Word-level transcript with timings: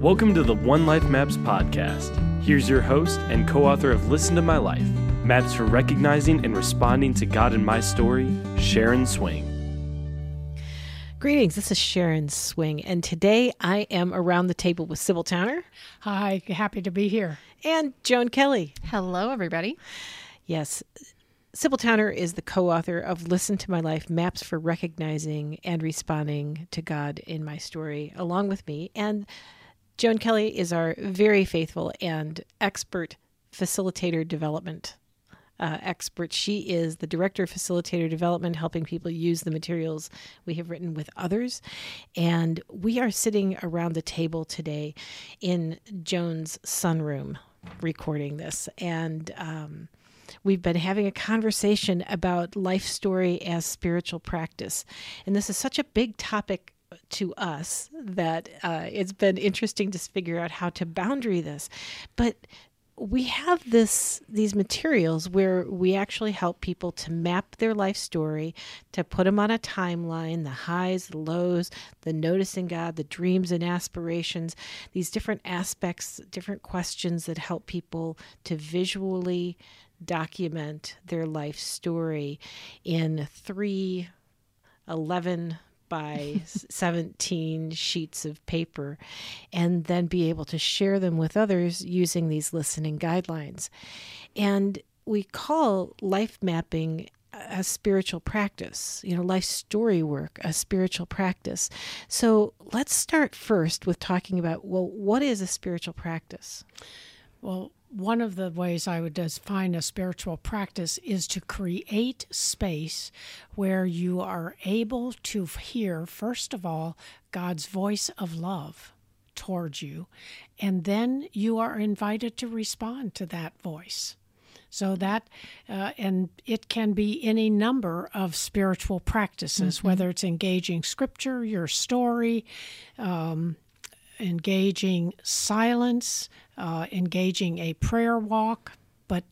Welcome 0.00 0.32
to 0.32 0.42
the 0.42 0.54
One 0.54 0.86
Life 0.86 1.04
Maps 1.10 1.36
podcast. 1.36 2.10
Here's 2.42 2.70
your 2.70 2.80
host 2.80 3.20
and 3.28 3.46
co 3.46 3.66
author 3.66 3.90
of 3.90 4.08
Listen 4.08 4.34
to 4.36 4.40
My 4.40 4.56
Life 4.56 4.88
Maps 5.24 5.52
for 5.52 5.66
Recognizing 5.66 6.42
and 6.42 6.56
Responding 6.56 7.12
to 7.12 7.26
God 7.26 7.52
in 7.52 7.62
My 7.62 7.80
Story, 7.80 8.26
Sharon 8.56 9.04
Swing. 9.04 9.44
Greetings, 11.18 11.54
this 11.54 11.70
is 11.70 11.76
Sharon 11.76 12.30
Swing, 12.30 12.82
and 12.82 13.04
today 13.04 13.52
I 13.60 13.80
am 13.90 14.14
around 14.14 14.46
the 14.46 14.54
table 14.54 14.86
with 14.86 14.98
Sybil 14.98 15.22
Towner. 15.22 15.64
Hi, 16.00 16.40
happy 16.48 16.80
to 16.80 16.90
be 16.90 17.08
here. 17.08 17.38
And 17.62 17.92
Joan 18.02 18.30
Kelly. 18.30 18.72
Hello, 18.84 19.28
everybody. 19.28 19.76
Yes, 20.46 20.82
Sybil 21.52 21.76
Towner 21.76 22.08
is 22.08 22.32
the 22.32 22.42
co 22.42 22.70
author 22.70 22.98
of 22.98 23.28
Listen 23.28 23.58
to 23.58 23.70
My 23.70 23.80
Life 23.80 24.08
Maps 24.08 24.42
for 24.42 24.58
Recognizing 24.58 25.58
and 25.62 25.82
Responding 25.82 26.68
to 26.70 26.80
God 26.80 27.18
in 27.18 27.44
My 27.44 27.58
Story, 27.58 28.14
along 28.16 28.48
with 28.48 28.66
me. 28.66 28.90
And 28.94 29.26
Joan 30.00 30.16
Kelly 30.16 30.58
is 30.58 30.72
our 30.72 30.94
very 30.96 31.44
faithful 31.44 31.92
and 32.00 32.42
expert 32.58 33.16
facilitator 33.52 34.26
development 34.26 34.96
uh, 35.58 35.76
expert. 35.82 36.32
She 36.32 36.60
is 36.60 36.96
the 36.96 37.06
director 37.06 37.42
of 37.42 37.50
facilitator 37.50 38.08
development, 38.08 38.56
helping 38.56 38.84
people 38.84 39.10
use 39.10 39.42
the 39.42 39.50
materials 39.50 40.08
we 40.46 40.54
have 40.54 40.70
written 40.70 40.94
with 40.94 41.10
others. 41.18 41.60
And 42.16 42.62
we 42.72 42.98
are 42.98 43.10
sitting 43.10 43.58
around 43.62 43.92
the 43.92 44.00
table 44.00 44.46
today 44.46 44.94
in 45.42 45.78
Joan's 46.02 46.56
sunroom 46.64 47.36
recording 47.82 48.38
this. 48.38 48.70
And, 48.78 49.30
um, 49.36 49.88
We've 50.44 50.62
been 50.62 50.76
having 50.76 51.08
a 51.08 51.12
conversation 51.12 52.04
about 52.08 52.54
life 52.54 52.84
story 52.84 53.42
as 53.42 53.66
spiritual 53.66 54.20
practice. 54.20 54.84
And 55.26 55.34
this 55.34 55.50
is 55.50 55.56
such 55.56 55.76
a 55.76 55.82
big 55.82 56.16
topic 56.18 56.72
to 57.10 57.32
us 57.34 57.88
that 57.92 58.48
uh, 58.62 58.86
it's 58.90 59.12
been 59.12 59.36
interesting 59.36 59.90
to 59.92 59.98
figure 59.98 60.38
out 60.38 60.50
how 60.50 60.70
to 60.70 60.84
boundary 60.84 61.40
this. 61.40 61.68
But 62.16 62.36
we 63.00 63.22
have 63.22 63.70
this 63.70 64.20
these 64.28 64.54
materials 64.54 65.28
where 65.28 65.64
we 65.70 65.94
actually 65.94 66.32
help 66.32 66.60
people 66.60 66.92
to 66.92 67.10
map 67.10 67.56
their 67.56 67.74
life 67.74 67.96
story 67.96 68.54
to 68.92 69.02
put 69.02 69.24
them 69.24 69.38
on 69.38 69.50
a 69.50 69.58
timeline 69.58 70.44
the 70.44 70.50
highs 70.50 71.08
the 71.08 71.16
lows 71.16 71.70
the 72.02 72.12
noticing 72.12 72.66
god 72.66 72.96
the 72.96 73.04
dreams 73.04 73.50
and 73.50 73.64
aspirations 73.64 74.54
these 74.92 75.08
different 75.08 75.40
aspects 75.46 76.20
different 76.30 76.60
questions 76.60 77.24
that 77.24 77.38
help 77.38 77.64
people 77.64 78.18
to 78.44 78.54
visually 78.54 79.56
document 80.04 80.98
their 81.06 81.24
life 81.24 81.58
story 81.58 82.38
in 82.84 83.26
three 83.32 84.10
11 84.86 85.56
by 85.90 86.40
17 86.46 87.72
sheets 87.72 88.24
of 88.24 88.44
paper 88.46 88.96
and 89.52 89.84
then 89.84 90.06
be 90.06 90.30
able 90.30 90.46
to 90.46 90.56
share 90.56 90.98
them 90.98 91.18
with 91.18 91.36
others 91.36 91.84
using 91.84 92.30
these 92.30 92.54
listening 92.54 92.98
guidelines. 92.98 93.68
And 94.34 94.78
we 95.04 95.24
call 95.24 95.94
life 96.00 96.38
mapping 96.40 97.10
a 97.32 97.62
spiritual 97.62 98.20
practice, 98.20 99.02
you 99.04 99.16
know, 99.16 99.22
life 99.22 99.44
story 99.44 100.02
work, 100.02 100.38
a 100.42 100.52
spiritual 100.52 101.06
practice. 101.06 101.68
So 102.08 102.54
let's 102.72 102.94
start 102.94 103.34
first 103.34 103.86
with 103.86 103.98
talking 103.98 104.38
about 104.38 104.64
well, 104.64 104.86
what 104.86 105.22
is 105.22 105.40
a 105.40 105.46
spiritual 105.46 105.94
practice? 105.94 106.64
Well, 107.42 107.72
one 107.90 108.20
of 108.20 108.36
the 108.36 108.50
ways 108.50 108.86
I 108.86 109.00
would 109.00 109.14
define 109.14 109.74
a 109.74 109.82
spiritual 109.82 110.36
practice 110.36 110.98
is 110.98 111.26
to 111.28 111.40
create 111.40 112.26
space 112.30 113.10
where 113.54 113.84
you 113.84 114.20
are 114.20 114.54
able 114.64 115.12
to 115.12 115.44
hear, 115.46 116.06
first 116.06 116.54
of 116.54 116.64
all, 116.64 116.96
God's 117.32 117.66
voice 117.66 118.08
of 118.16 118.36
love 118.36 118.92
towards 119.34 119.82
you, 119.82 120.06
and 120.60 120.84
then 120.84 121.26
you 121.32 121.58
are 121.58 121.78
invited 121.78 122.36
to 122.36 122.48
respond 122.48 123.14
to 123.16 123.26
that 123.26 123.60
voice. 123.60 124.16
So 124.72 124.94
that, 124.96 125.28
uh, 125.68 125.92
and 125.98 126.28
it 126.46 126.68
can 126.68 126.92
be 126.92 127.20
any 127.24 127.50
number 127.50 128.08
of 128.14 128.36
spiritual 128.36 129.00
practices, 129.00 129.78
mm-hmm. 129.78 129.88
whether 129.88 130.10
it's 130.10 130.22
engaging 130.22 130.84
scripture, 130.84 131.44
your 131.44 131.66
story, 131.66 132.44
um, 132.96 133.56
engaging 134.20 135.14
silence, 135.22 136.28
uh, 136.60 136.86
engaging 136.92 137.58
a 137.58 137.74
prayer 137.74 138.18
walk, 138.18 138.72
but 139.08 139.24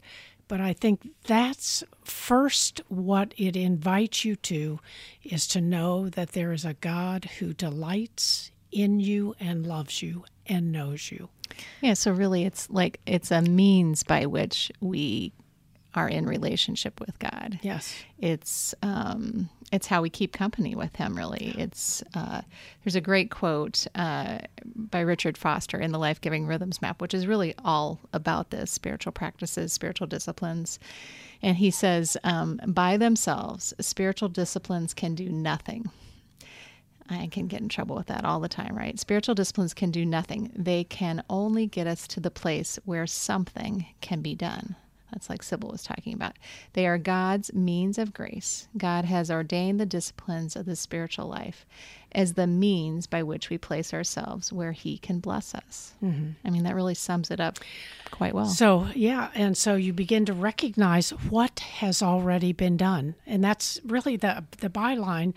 but 0.48 0.60
I 0.62 0.72
think 0.72 1.10
that's 1.24 1.84
first 2.02 2.80
what 2.88 3.34
it 3.36 3.54
invites 3.54 4.24
you 4.24 4.34
to 4.36 4.80
is 5.22 5.46
to 5.48 5.60
know 5.60 6.08
that 6.08 6.32
there 6.32 6.52
is 6.52 6.64
a 6.64 6.72
God 6.72 7.26
who 7.38 7.52
delights 7.52 8.50
in 8.72 8.98
you 8.98 9.34
and 9.38 9.66
loves 9.66 10.02
you 10.02 10.24
and 10.46 10.72
knows 10.72 11.12
you. 11.12 11.28
Yeah, 11.82 11.94
so 11.94 12.12
really 12.12 12.44
it's 12.44 12.70
like 12.70 13.00
it's 13.04 13.30
a 13.30 13.42
means 13.42 14.02
by 14.02 14.24
which 14.24 14.72
we 14.80 15.32
are 15.98 16.08
in 16.08 16.26
relationship 16.26 17.00
with 17.00 17.18
God. 17.18 17.58
Yes, 17.62 17.92
it's 18.18 18.74
um, 18.82 19.48
it's 19.72 19.88
how 19.88 20.00
we 20.00 20.10
keep 20.10 20.32
company 20.32 20.76
with 20.76 20.94
Him. 20.94 21.16
Really, 21.16 21.54
it's 21.58 22.04
uh, 22.14 22.42
there's 22.84 22.94
a 22.94 23.00
great 23.00 23.30
quote 23.30 23.86
uh, 23.96 24.38
by 24.76 25.00
Richard 25.00 25.36
Foster 25.36 25.78
in 25.78 25.90
the 25.90 25.98
Life 25.98 26.20
Giving 26.20 26.46
Rhythms 26.46 26.80
Map, 26.80 27.00
which 27.00 27.14
is 27.14 27.26
really 27.26 27.54
all 27.64 27.98
about 28.12 28.50
this 28.50 28.70
spiritual 28.70 29.12
practices, 29.12 29.72
spiritual 29.72 30.06
disciplines, 30.06 30.78
and 31.42 31.56
he 31.56 31.70
says, 31.70 32.16
um, 32.22 32.60
by 32.66 32.96
themselves, 32.96 33.74
spiritual 33.80 34.28
disciplines 34.28 34.94
can 34.94 35.16
do 35.16 35.28
nothing. 35.28 35.90
I 37.10 37.26
can 37.28 37.46
get 37.46 37.62
in 37.62 37.68
trouble 37.68 37.96
with 37.96 38.06
that 38.08 38.24
all 38.24 38.38
the 38.38 38.48
time, 38.48 38.76
right? 38.76 38.98
Spiritual 39.00 39.34
disciplines 39.34 39.72
can 39.72 39.90
do 39.90 40.04
nothing. 40.04 40.52
They 40.54 40.84
can 40.84 41.24
only 41.30 41.66
get 41.66 41.86
us 41.86 42.06
to 42.08 42.20
the 42.20 42.30
place 42.30 42.78
where 42.84 43.06
something 43.06 43.86
can 44.00 44.20
be 44.20 44.34
done. 44.34 44.76
That's 45.12 45.30
like 45.30 45.42
Sybil 45.42 45.70
was 45.70 45.82
talking 45.82 46.12
about. 46.12 46.34
They 46.74 46.86
are 46.86 46.98
God's 46.98 47.52
means 47.54 47.98
of 47.98 48.12
grace. 48.12 48.68
God 48.76 49.04
has 49.04 49.30
ordained 49.30 49.80
the 49.80 49.86
disciplines 49.86 50.54
of 50.54 50.66
the 50.66 50.76
spiritual 50.76 51.26
life 51.26 51.64
as 52.12 52.34
the 52.34 52.46
means 52.46 53.06
by 53.06 53.22
which 53.22 53.50
we 53.50 53.58
place 53.58 53.92
ourselves 53.92 54.52
where 54.52 54.72
He 54.72 54.98
can 54.98 55.18
bless 55.20 55.54
us. 55.54 55.94
Mm-hmm. 56.02 56.30
I 56.44 56.50
mean, 56.50 56.64
that 56.64 56.74
really 56.74 56.94
sums 56.94 57.30
it 57.30 57.40
up 57.40 57.58
quite 58.10 58.34
well. 58.34 58.46
So, 58.46 58.88
yeah. 58.94 59.30
And 59.34 59.56
so 59.56 59.74
you 59.74 59.92
begin 59.92 60.24
to 60.26 60.32
recognize 60.32 61.10
what 61.10 61.60
has 61.60 62.02
already 62.02 62.52
been 62.52 62.76
done. 62.76 63.14
And 63.26 63.42
that's 63.42 63.80
really 63.84 64.16
the, 64.16 64.44
the 64.58 64.70
byline 64.70 65.34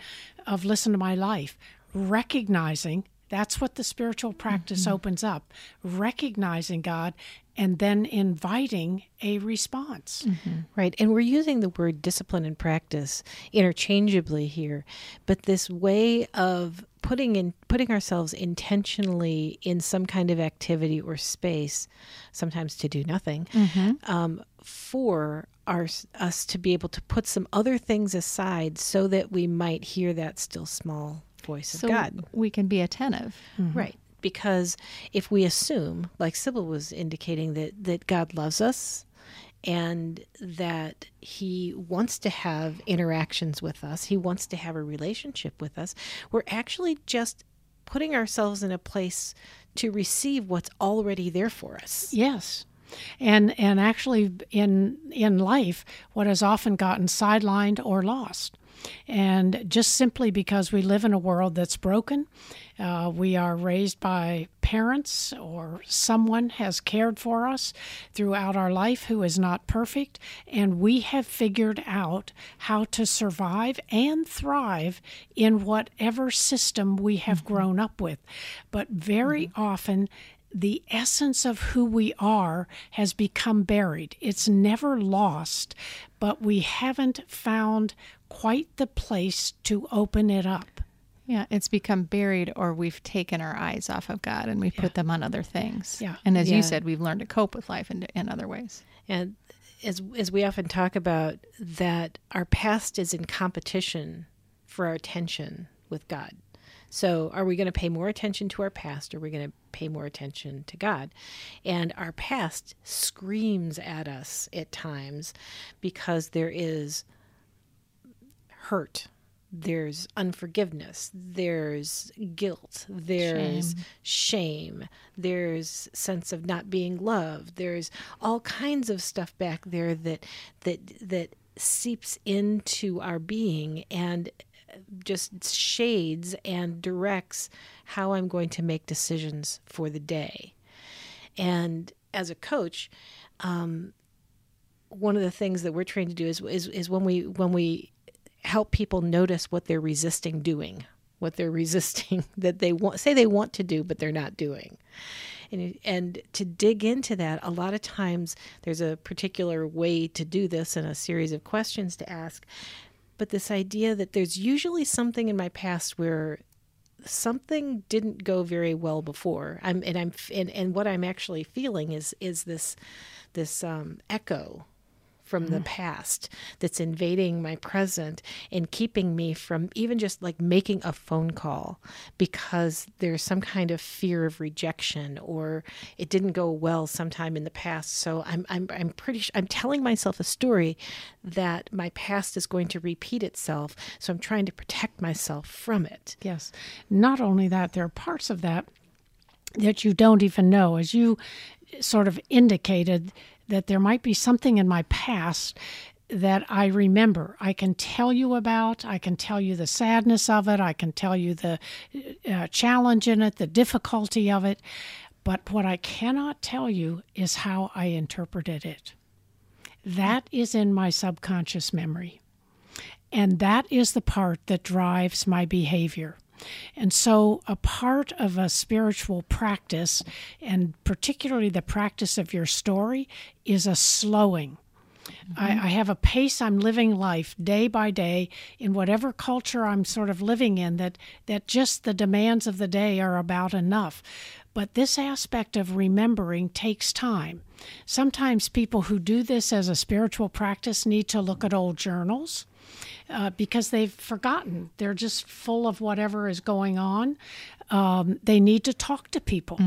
of 0.48 0.66
Listen 0.66 0.92
to 0.92 0.98
My 0.98 1.16
Life 1.16 1.58
recognizing 1.94 3.04
that's 3.32 3.62
what 3.62 3.76
the 3.76 3.84
spiritual 3.84 4.34
practice 4.34 4.82
mm-hmm. 4.82 4.94
opens 4.94 5.24
up 5.24 5.54
recognizing 5.84 6.82
God 6.82 7.14
and 7.58 7.80
then 7.80 8.06
inviting 8.06 9.04
a 9.22 9.38
response. 9.40 10.24
Mm-hmm. 10.28 10.60
Right. 10.76 10.96
And 11.00 11.14
we're 11.14 11.20
using 11.20 11.60
the 11.60 11.70
word 11.70 12.02
discipline 12.02 12.46
and 12.46 12.58
practice 12.58 13.24
interchangeably 13.52 14.48
here, 14.48 14.86
but 15.26 15.44
this 15.44 15.70
way 15.70 16.26
of 16.34 16.86
putting 17.02 17.36
in 17.36 17.54
putting 17.68 17.92
ourselves 17.92 18.34
intentionally 18.34 19.60
in 19.64 19.80
some 19.80 20.06
kind 20.06 20.30
of 20.32 20.40
activity 20.40 21.02
or 21.02 21.18
space, 21.18 21.88
sometimes 22.32 22.78
to 22.78 22.88
do 22.88 23.04
nothing, 23.04 23.48
mm-hmm. 23.54 23.92
um, 24.12 24.44
for 24.64 25.48
our, 25.68 25.88
us 26.20 26.46
to 26.46 26.58
be 26.58 26.74
able 26.74 26.90
to 26.90 27.02
put 27.04 27.26
some 27.26 27.48
other 27.52 27.78
things 27.78 28.14
aside 28.14 28.78
so 28.78 29.08
that 29.08 29.32
we 29.32 29.48
might 29.48 29.84
hear 29.84 30.14
that 30.14 30.40
still 30.40 30.66
small 30.66 31.24
voice 31.44 31.70
so 31.70 31.88
of 31.88 31.94
God. 31.94 32.26
We 32.34 32.50
can 32.50 32.68
be 32.68 32.82
attentive. 32.82 33.36
Mm-hmm. 33.60 33.78
Right 33.78 33.96
because 34.22 34.78
if 35.14 35.32
we 35.32 35.44
assume, 35.44 36.10
like 36.20 36.36
Sybil 36.36 36.66
was 36.66 36.92
indicating, 36.92 37.54
that, 37.54 37.84
that 37.84 38.08
God 38.08 38.34
loves 38.34 38.62
us 38.62 39.06
and 39.64 40.24
that 40.40 41.08
He 41.20 41.74
wants 41.76 42.18
to 42.20 42.30
have 42.30 42.82
interactions 42.88 43.62
with 43.62 43.84
us, 43.84 44.06
He 44.06 44.18
wants 44.18 44.48
to 44.48 44.58
have 44.58 44.76
a 44.76 44.84
relationship 44.84 45.62
with 45.62 45.78
us, 45.78 45.96
we're 46.32 46.44
actually 46.48 46.98
just 47.06 47.44
putting 47.86 48.16
ourselves 48.16 48.64
in 48.64 48.72
a 48.72 48.78
place 48.78 49.36
to 49.76 49.92
receive 49.92 50.50
what's 50.50 50.70
already 50.80 51.30
there 51.30 51.50
for 51.50 51.76
us. 51.76 52.10
Yes. 52.12 52.66
And 53.20 53.58
and 53.60 53.80
actually 53.80 54.34
in 54.52 54.98
in 55.12 55.40
life 55.40 55.86
what 56.14 56.28
has 56.28 56.44
often 56.44 56.76
gotten 56.76 57.06
sidelined 57.06 57.80
or 57.86 58.02
lost 58.02 58.58
and 59.08 59.66
just 59.68 59.94
simply 59.94 60.32
because 60.32 60.72
we 60.72 60.82
live 60.82 61.06
in 61.06 61.14
a 61.14 61.20
world 61.20 61.56
that's 61.56 61.78
broken, 61.78 62.28
uh, 62.80 63.12
we 63.14 63.36
are 63.36 63.56
raised 63.56 64.00
by 64.00 64.48
parents 64.62 65.34
or 65.34 65.82
someone 65.86 66.50
has 66.50 66.80
cared 66.80 67.20
for 67.20 67.48
us 67.48 67.74
throughout 68.14 68.56
our 68.56 68.72
life 68.72 69.06
who 69.06 69.22
is 69.24 69.38
not 69.38 69.68
perfect, 69.68 70.18
and 70.48 70.80
we 70.80 71.02
have 71.02 71.28
figured 71.28 71.84
out 71.86 72.32
how 72.60 72.86
to 72.86 73.06
survive 73.06 73.80
and 73.92 74.28
thrive 74.28 75.02
in 75.36 75.66
whatever 75.66 76.32
system 76.32 76.96
we 76.96 77.18
have 77.18 77.40
mm-hmm. 77.40 77.54
grown 77.54 77.80
up 77.80 78.00
with. 78.00 78.20
But 78.72 78.90
very 78.90 79.48
mm-hmm. 79.48 79.62
often, 79.62 80.10
the 80.54 80.84
essence 80.90 81.46
of 81.46 81.62
who 81.62 81.86
we 81.86 82.14
are 82.20 82.68
has 82.92 83.14
become 83.14 83.64
buried. 83.64 84.16
It's 84.20 84.50
never 84.50 85.00
lost, 85.00 85.76
but 86.20 86.42
we 86.42 86.60
haven't 86.60 87.22
found 87.28 87.94
quite 88.32 88.68
the 88.78 88.88
place 88.88 89.52
to 89.64 89.88
open 89.92 90.30
it 90.30 90.46
up. 90.46 90.82
Yeah, 91.26 91.46
it's 91.50 91.68
become 91.68 92.04
buried, 92.04 92.52
or 92.56 92.74
we've 92.74 93.02
taken 93.04 93.42
our 93.42 93.56
eyes 93.56 93.90
off 93.90 94.10
of 94.10 94.22
God 94.22 94.48
and 94.50 94.60
we've 94.60 94.76
put 94.76 94.96
them 94.96 95.12
on 95.12 95.22
other 95.22 95.44
things. 95.44 96.00
Yeah. 96.02 96.16
And 96.26 96.38
as 96.38 96.50
Yeah. 96.50 96.58
you 96.58 96.64
said, 96.64 96.84
we've 96.84 97.00
learned 97.02 97.20
to 97.20 97.26
cope 97.26 97.56
with 97.56 97.70
life 97.70 97.92
in, 97.92 98.04
in 98.16 98.28
other 98.30 98.48
ways. 98.48 98.84
And 99.08 99.36
as 99.84 100.02
as 100.18 100.32
we 100.32 100.44
often 100.44 100.68
talk 100.68 100.96
about 100.96 101.36
that 101.60 102.18
our 102.32 102.46
past 102.46 102.98
is 103.00 103.14
in 103.14 103.26
competition 103.26 104.26
for 104.66 104.88
our 104.88 104.94
attention 104.94 105.68
with 105.90 106.08
God. 106.08 106.32
So 106.90 107.30
are 107.34 107.46
we 107.46 107.56
going 107.56 107.68
to 107.68 107.72
pay 107.72 107.90
more 107.90 108.10
attention 108.10 108.50
to 108.50 108.62
our 108.64 108.70
past 108.70 109.14
or 109.14 109.18
are 109.18 109.22
we 109.22 109.30
going 109.30 109.48
to 109.48 109.54
pay 109.72 109.88
more 109.88 110.06
attention 110.06 110.66
to 110.68 110.76
God? 110.78 111.12
And 111.64 111.94
our 111.98 112.12
past 112.12 112.76
screams 112.84 113.80
at 113.80 114.08
us 114.08 114.50
at 114.54 114.72
times 114.72 115.34
because 115.80 116.30
there 116.30 116.50
is 116.50 117.04
hurt. 118.72 119.08
There's 119.52 120.08
unforgiveness. 120.16 121.12
There's 121.14 122.10
guilt. 122.36 122.86
There's 122.88 123.76
shame. 124.02 124.88
There's 125.18 125.90
sense 125.92 126.32
of 126.32 126.46
not 126.46 126.70
being 126.70 126.98
loved. 126.98 127.58
There's 127.58 127.92
all 128.22 128.40
kinds 128.40 128.90
of 128.90 129.04
stuff 129.04 129.38
back 129.38 129.66
there 129.66 129.94
that 129.94 130.26
that 130.62 130.80
that 131.02 131.36
seeps 131.58 132.18
into 132.26 133.02
our 133.02 133.20
being 133.20 133.84
and 133.92 134.30
just 135.04 135.54
shades 135.54 136.34
and 136.46 136.82
directs 136.82 137.50
how 137.84 138.14
I'm 138.14 138.30
going 138.30 138.48
to 138.50 138.64
make 138.64 138.86
decisions 138.86 139.60
for 139.66 139.90
the 139.90 140.00
day. 140.00 140.54
And 141.38 141.92
as 142.14 142.30
a 142.30 142.36
coach, 142.36 142.90
um, 143.42 143.92
one 144.88 145.18
of 145.18 145.24
the 145.24 145.30
things 145.30 145.64
that 145.64 145.74
we're 145.74 145.84
trained 145.84 146.12
to 146.12 146.16
do 146.16 146.28
is, 146.28 146.40
is 146.40 146.68
is 146.68 146.90
when 146.90 147.04
we 147.04 147.28
when 147.28 147.52
we 147.52 147.92
help 148.44 148.72
people 148.72 149.02
notice 149.02 149.52
what 149.52 149.66
they're 149.66 149.82
resisting 149.82 150.42
doing, 150.42 150.86
what 151.20 151.36
they're 151.36 151.52
resisting 151.64 152.24
that 152.38 152.60
they 152.60 152.74
want 152.74 153.00
say 153.00 153.14
they 153.14 153.28
want 153.28 153.54
to 153.54 153.64
do 153.64 153.84
but 153.84 154.00
they're 154.00 154.12
not 154.12 154.38
doing. 154.38 154.78
And, 155.52 155.78
and 155.84 156.22
to 156.34 156.46
dig 156.46 156.86
into 156.86 157.16
that, 157.18 157.40
a 157.44 157.52
lot 157.52 157.74
of 157.74 157.82
times 157.82 158.38
there's 158.62 158.80
a 158.80 158.98
particular 159.04 159.68
way 159.68 160.08
to 160.08 160.24
do 160.24 160.48
this 160.48 160.78
and 160.78 160.88
a 160.88 160.96
series 160.96 161.34
of 161.34 161.44
questions 161.44 161.98
to 161.98 162.10
ask. 162.10 162.46
But 163.18 163.30
this 163.30 163.52
idea 163.52 163.94
that 163.96 164.14
there's 164.14 164.38
usually 164.38 164.86
something 164.86 165.28
in 165.28 165.36
my 165.36 165.50
past 165.50 166.00
where 166.00 166.40
something 167.06 167.84
didn't 167.90 168.24
go 168.24 168.44
very 168.44 168.74
well 168.74 169.02
before. 169.02 169.60
I'm 169.62 169.84
and 169.86 169.98
I'm 169.98 170.14
and, 170.34 170.50
and 170.52 170.74
what 170.74 170.88
I'm 170.88 171.04
actually 171.04 171.44
feeling 171.44 171.92
is 171.92 172.16
is 172.20 172.44
this 172.44 172.76
this 173.34 173.64
um, 173.64 174.00
echo 174.10 174.66
from 175.32 175.48
the 175.48 175.60
mm. 175.60 175.66
past 175.66 176.30
that's 176.60 176.80
invading 176.80 177.42
my 177.42 177.56
present 177.56 178.22
and 178.52 178.70
keeping 178.70 179.16
me 179.16 179.34
from 179.34 179.70
even 179.74 179.98
just 179.98 180.22
like 180.22 180.40
making 180.40 180.82
a 180.84 180.94
phone 180.94 181.32
call 181.32 181.80
because 182.20 182.86
there's 183.00 183.24
some 183.24 183.42
kind 183.42 183.72
of 183.72 183.82
fear 183.82 184.26
of 184.26 184.40
rejection 184.40 185.18
or 185.20 185.64
it 185.98 186.10
didn't 186.10 186.34
go 186.34 186.52
well 186.52 186.86
sometime 186.86 187.36
in 187.36 187.44
the 187.44 187.50
past 187.50 187.94
so 187.98 188.24
I'm 188.28 188.46
I'm 188.50 188.68
I'm 188.70 188.90
pretty 188.90 189.20
sure 189.20 189.32
I'm 189.34 189.48
telling 189.48 189.82
myself 189.82 190.20
a 190.20 190.24
story 190.24 190.78
that 191.24 191.70
my 191.74 191.90
past 191.92 192.38
is 192.38 192.46
going 192.46 192.68
to 192.68 192.80
repeat 192.80 193.24
itself 193.24 193.76
so 193.98 194.14
I'm 194.14 194.20
trying 194.20 194.46
to 194.46 194.54
protect 194.54 195.02
myself 195.02 195.48
from 195.48 195.86
it 195.88 196.12
Yes. 196.22 196.52
Not 196.90 197.20
only 197.22 197.48
that, 197.48 197.74
there 197.74 197.84
are 197.84 197.90
parts 197.90 198.30
of 198.30 198.42
that 198.42 198.66
that 199.56 199.84
you 199.84 199.94
don't 199.94 200.24
even 200.24 200.50
know. 200.50 200.78
As 200.78 200.94
you 200.94 201.18
sort 201.80 202.08
of 202.08 202.20
indicated, 202.30 203.12
that 203.52 203.68
there 203.68 203.80
might 203.80 204.02
be 204.02 204.14
something 204.14 204.58
in 204.58 204.68
my 204.68 204.84
past 204.84 205.60
that 206.10 206.46
I 206.50 206.66
remember. 206.66 207.38
I 207.40 207.54
can 207.54 207.74
tell 207.74 208.12
you 208.12 208.36
about, 208.36 208.84
I 208.84 208.98
can 208.98 209.16
tell 209.16 209.40
you 209.40 209.56
the 209.56 209.68
sadness 209.68 210.30
of 210.30 210.48
it, 210.48 210.60
I 210.60 210.74
can 210.74 210.92
tell 210.92 211.16
you 211.16 211.34
the 211.34 211.60
uh, 212.30 212.48
challenge 212.48 213.08
in 213.08 213.22
it, 213.22 213.36
the 213.36 213.48
difficulty 213.48 214.32
of 214.32 214.44
it. 214.44 214.62
But 215.24 215.52
what 215.52 215.66
I 215.66 215.78
cannot 215.78 216.42
tell 216.42 216.70
you 216.70 217.04
is 217.14 217.36
how 217.36 217.72
I 217.76 217.86
interpreted 217.86 218.66
it. 218.66 218.94
That 219.86 220.28
is 220.32 220.56
in 220.56 220.74
my 220.74 220.90
subconscious 220.90 221.72
memory. 221.74 222.22
And 223.12 223.40
that 223.40 223.66
is 223.70 223.92
the 223.92 224.02
part 224.02 224.40
that 224.48 224.64
drives 224.64 225.28
my 225.28 225.46
behavior. 225.46 226.18
And 226.76 226.92
so, 226.92 227.42
a 227.48 227.56
part 227.56 228.12
of 228.14 228.38
a 228.38 228.50
spiritual 228.50 229.24
practice, 229.24 230.04
and 230.42 230.74
particularly 230.84 231.50
the 231.50 231.62
practice 231.62 232.18
of 232.18 232.34
your 232.34 232.46
story, 232.46 233.08
is 233.46 233.68
a 233.68 233.76
slowing. 233.76 234.58
I, 235.36 235.50
mm-hmm. 235.50 235.66
I 235.66 235.70
have 235.70 235.90
a 235.90 235.96
pace 235.96 236.42
I'm 236.42 236.60
living 236.60 236.96
life 236.96 237.36
day 237.42 237.68
by 237.68 237.92
day 237.92 238.30
in 238.60 238.74
whatever 238.74 239.12
culture 239.12 239.66
I'm 239.66 239.86
sort 239.86 240.10
of 240.10 240.22
living 240.22 240.58
in 240.58 240.78
that, 240.78 240.98
that 241.26 241.48
just 241.48 241.84
the 241.84 241.94
demands 241.94 242.48
of 242.48 242.58
the 242.58 242.68
day 242.68 243.00
are 243.00 243.18
about 243.18 243.54
enough. 243.54 244.04
But 244.54 244.74
this 244.74 245.00
aspect 245.00 245.56
of 245.56 245.76
remembering 245.76 246.50
takes 246.50 246.92
time. 246.92 247.42
Sometimes 247.86 248.50
people 248.50 248.84
who 248.84 249.00
do 249.00 249.24
this 249.24 249.54
as 249.54 249.70
a 249.70 249.76
spiritual 249.76 250.30
practice 250.30 250.86
need 250.86 251.08
to 251.10 251.22
look 251.22 251.44
at 251.44 251.54
old 251.54 251.78
journals 251.78 252.46
uh, 253.10 253.30
because 253.32 253.70
they've 253.70 253.94
forgotten. 253.94 254.70
They're 254.78 254.94
just 254.94 255.28
full 255.28 255.68
of 255.68 255.82
whatever 255.82 256.28
is 256.28 256.40
going 256.40 256.78
on. 256.78 257.18
Um, 257.72 258.20
they 258.22 258.42
need 258.42 258.66
to 258.66 258.74
talk 258.74 259.12
to 259.12 259.22
people 259.22 259.58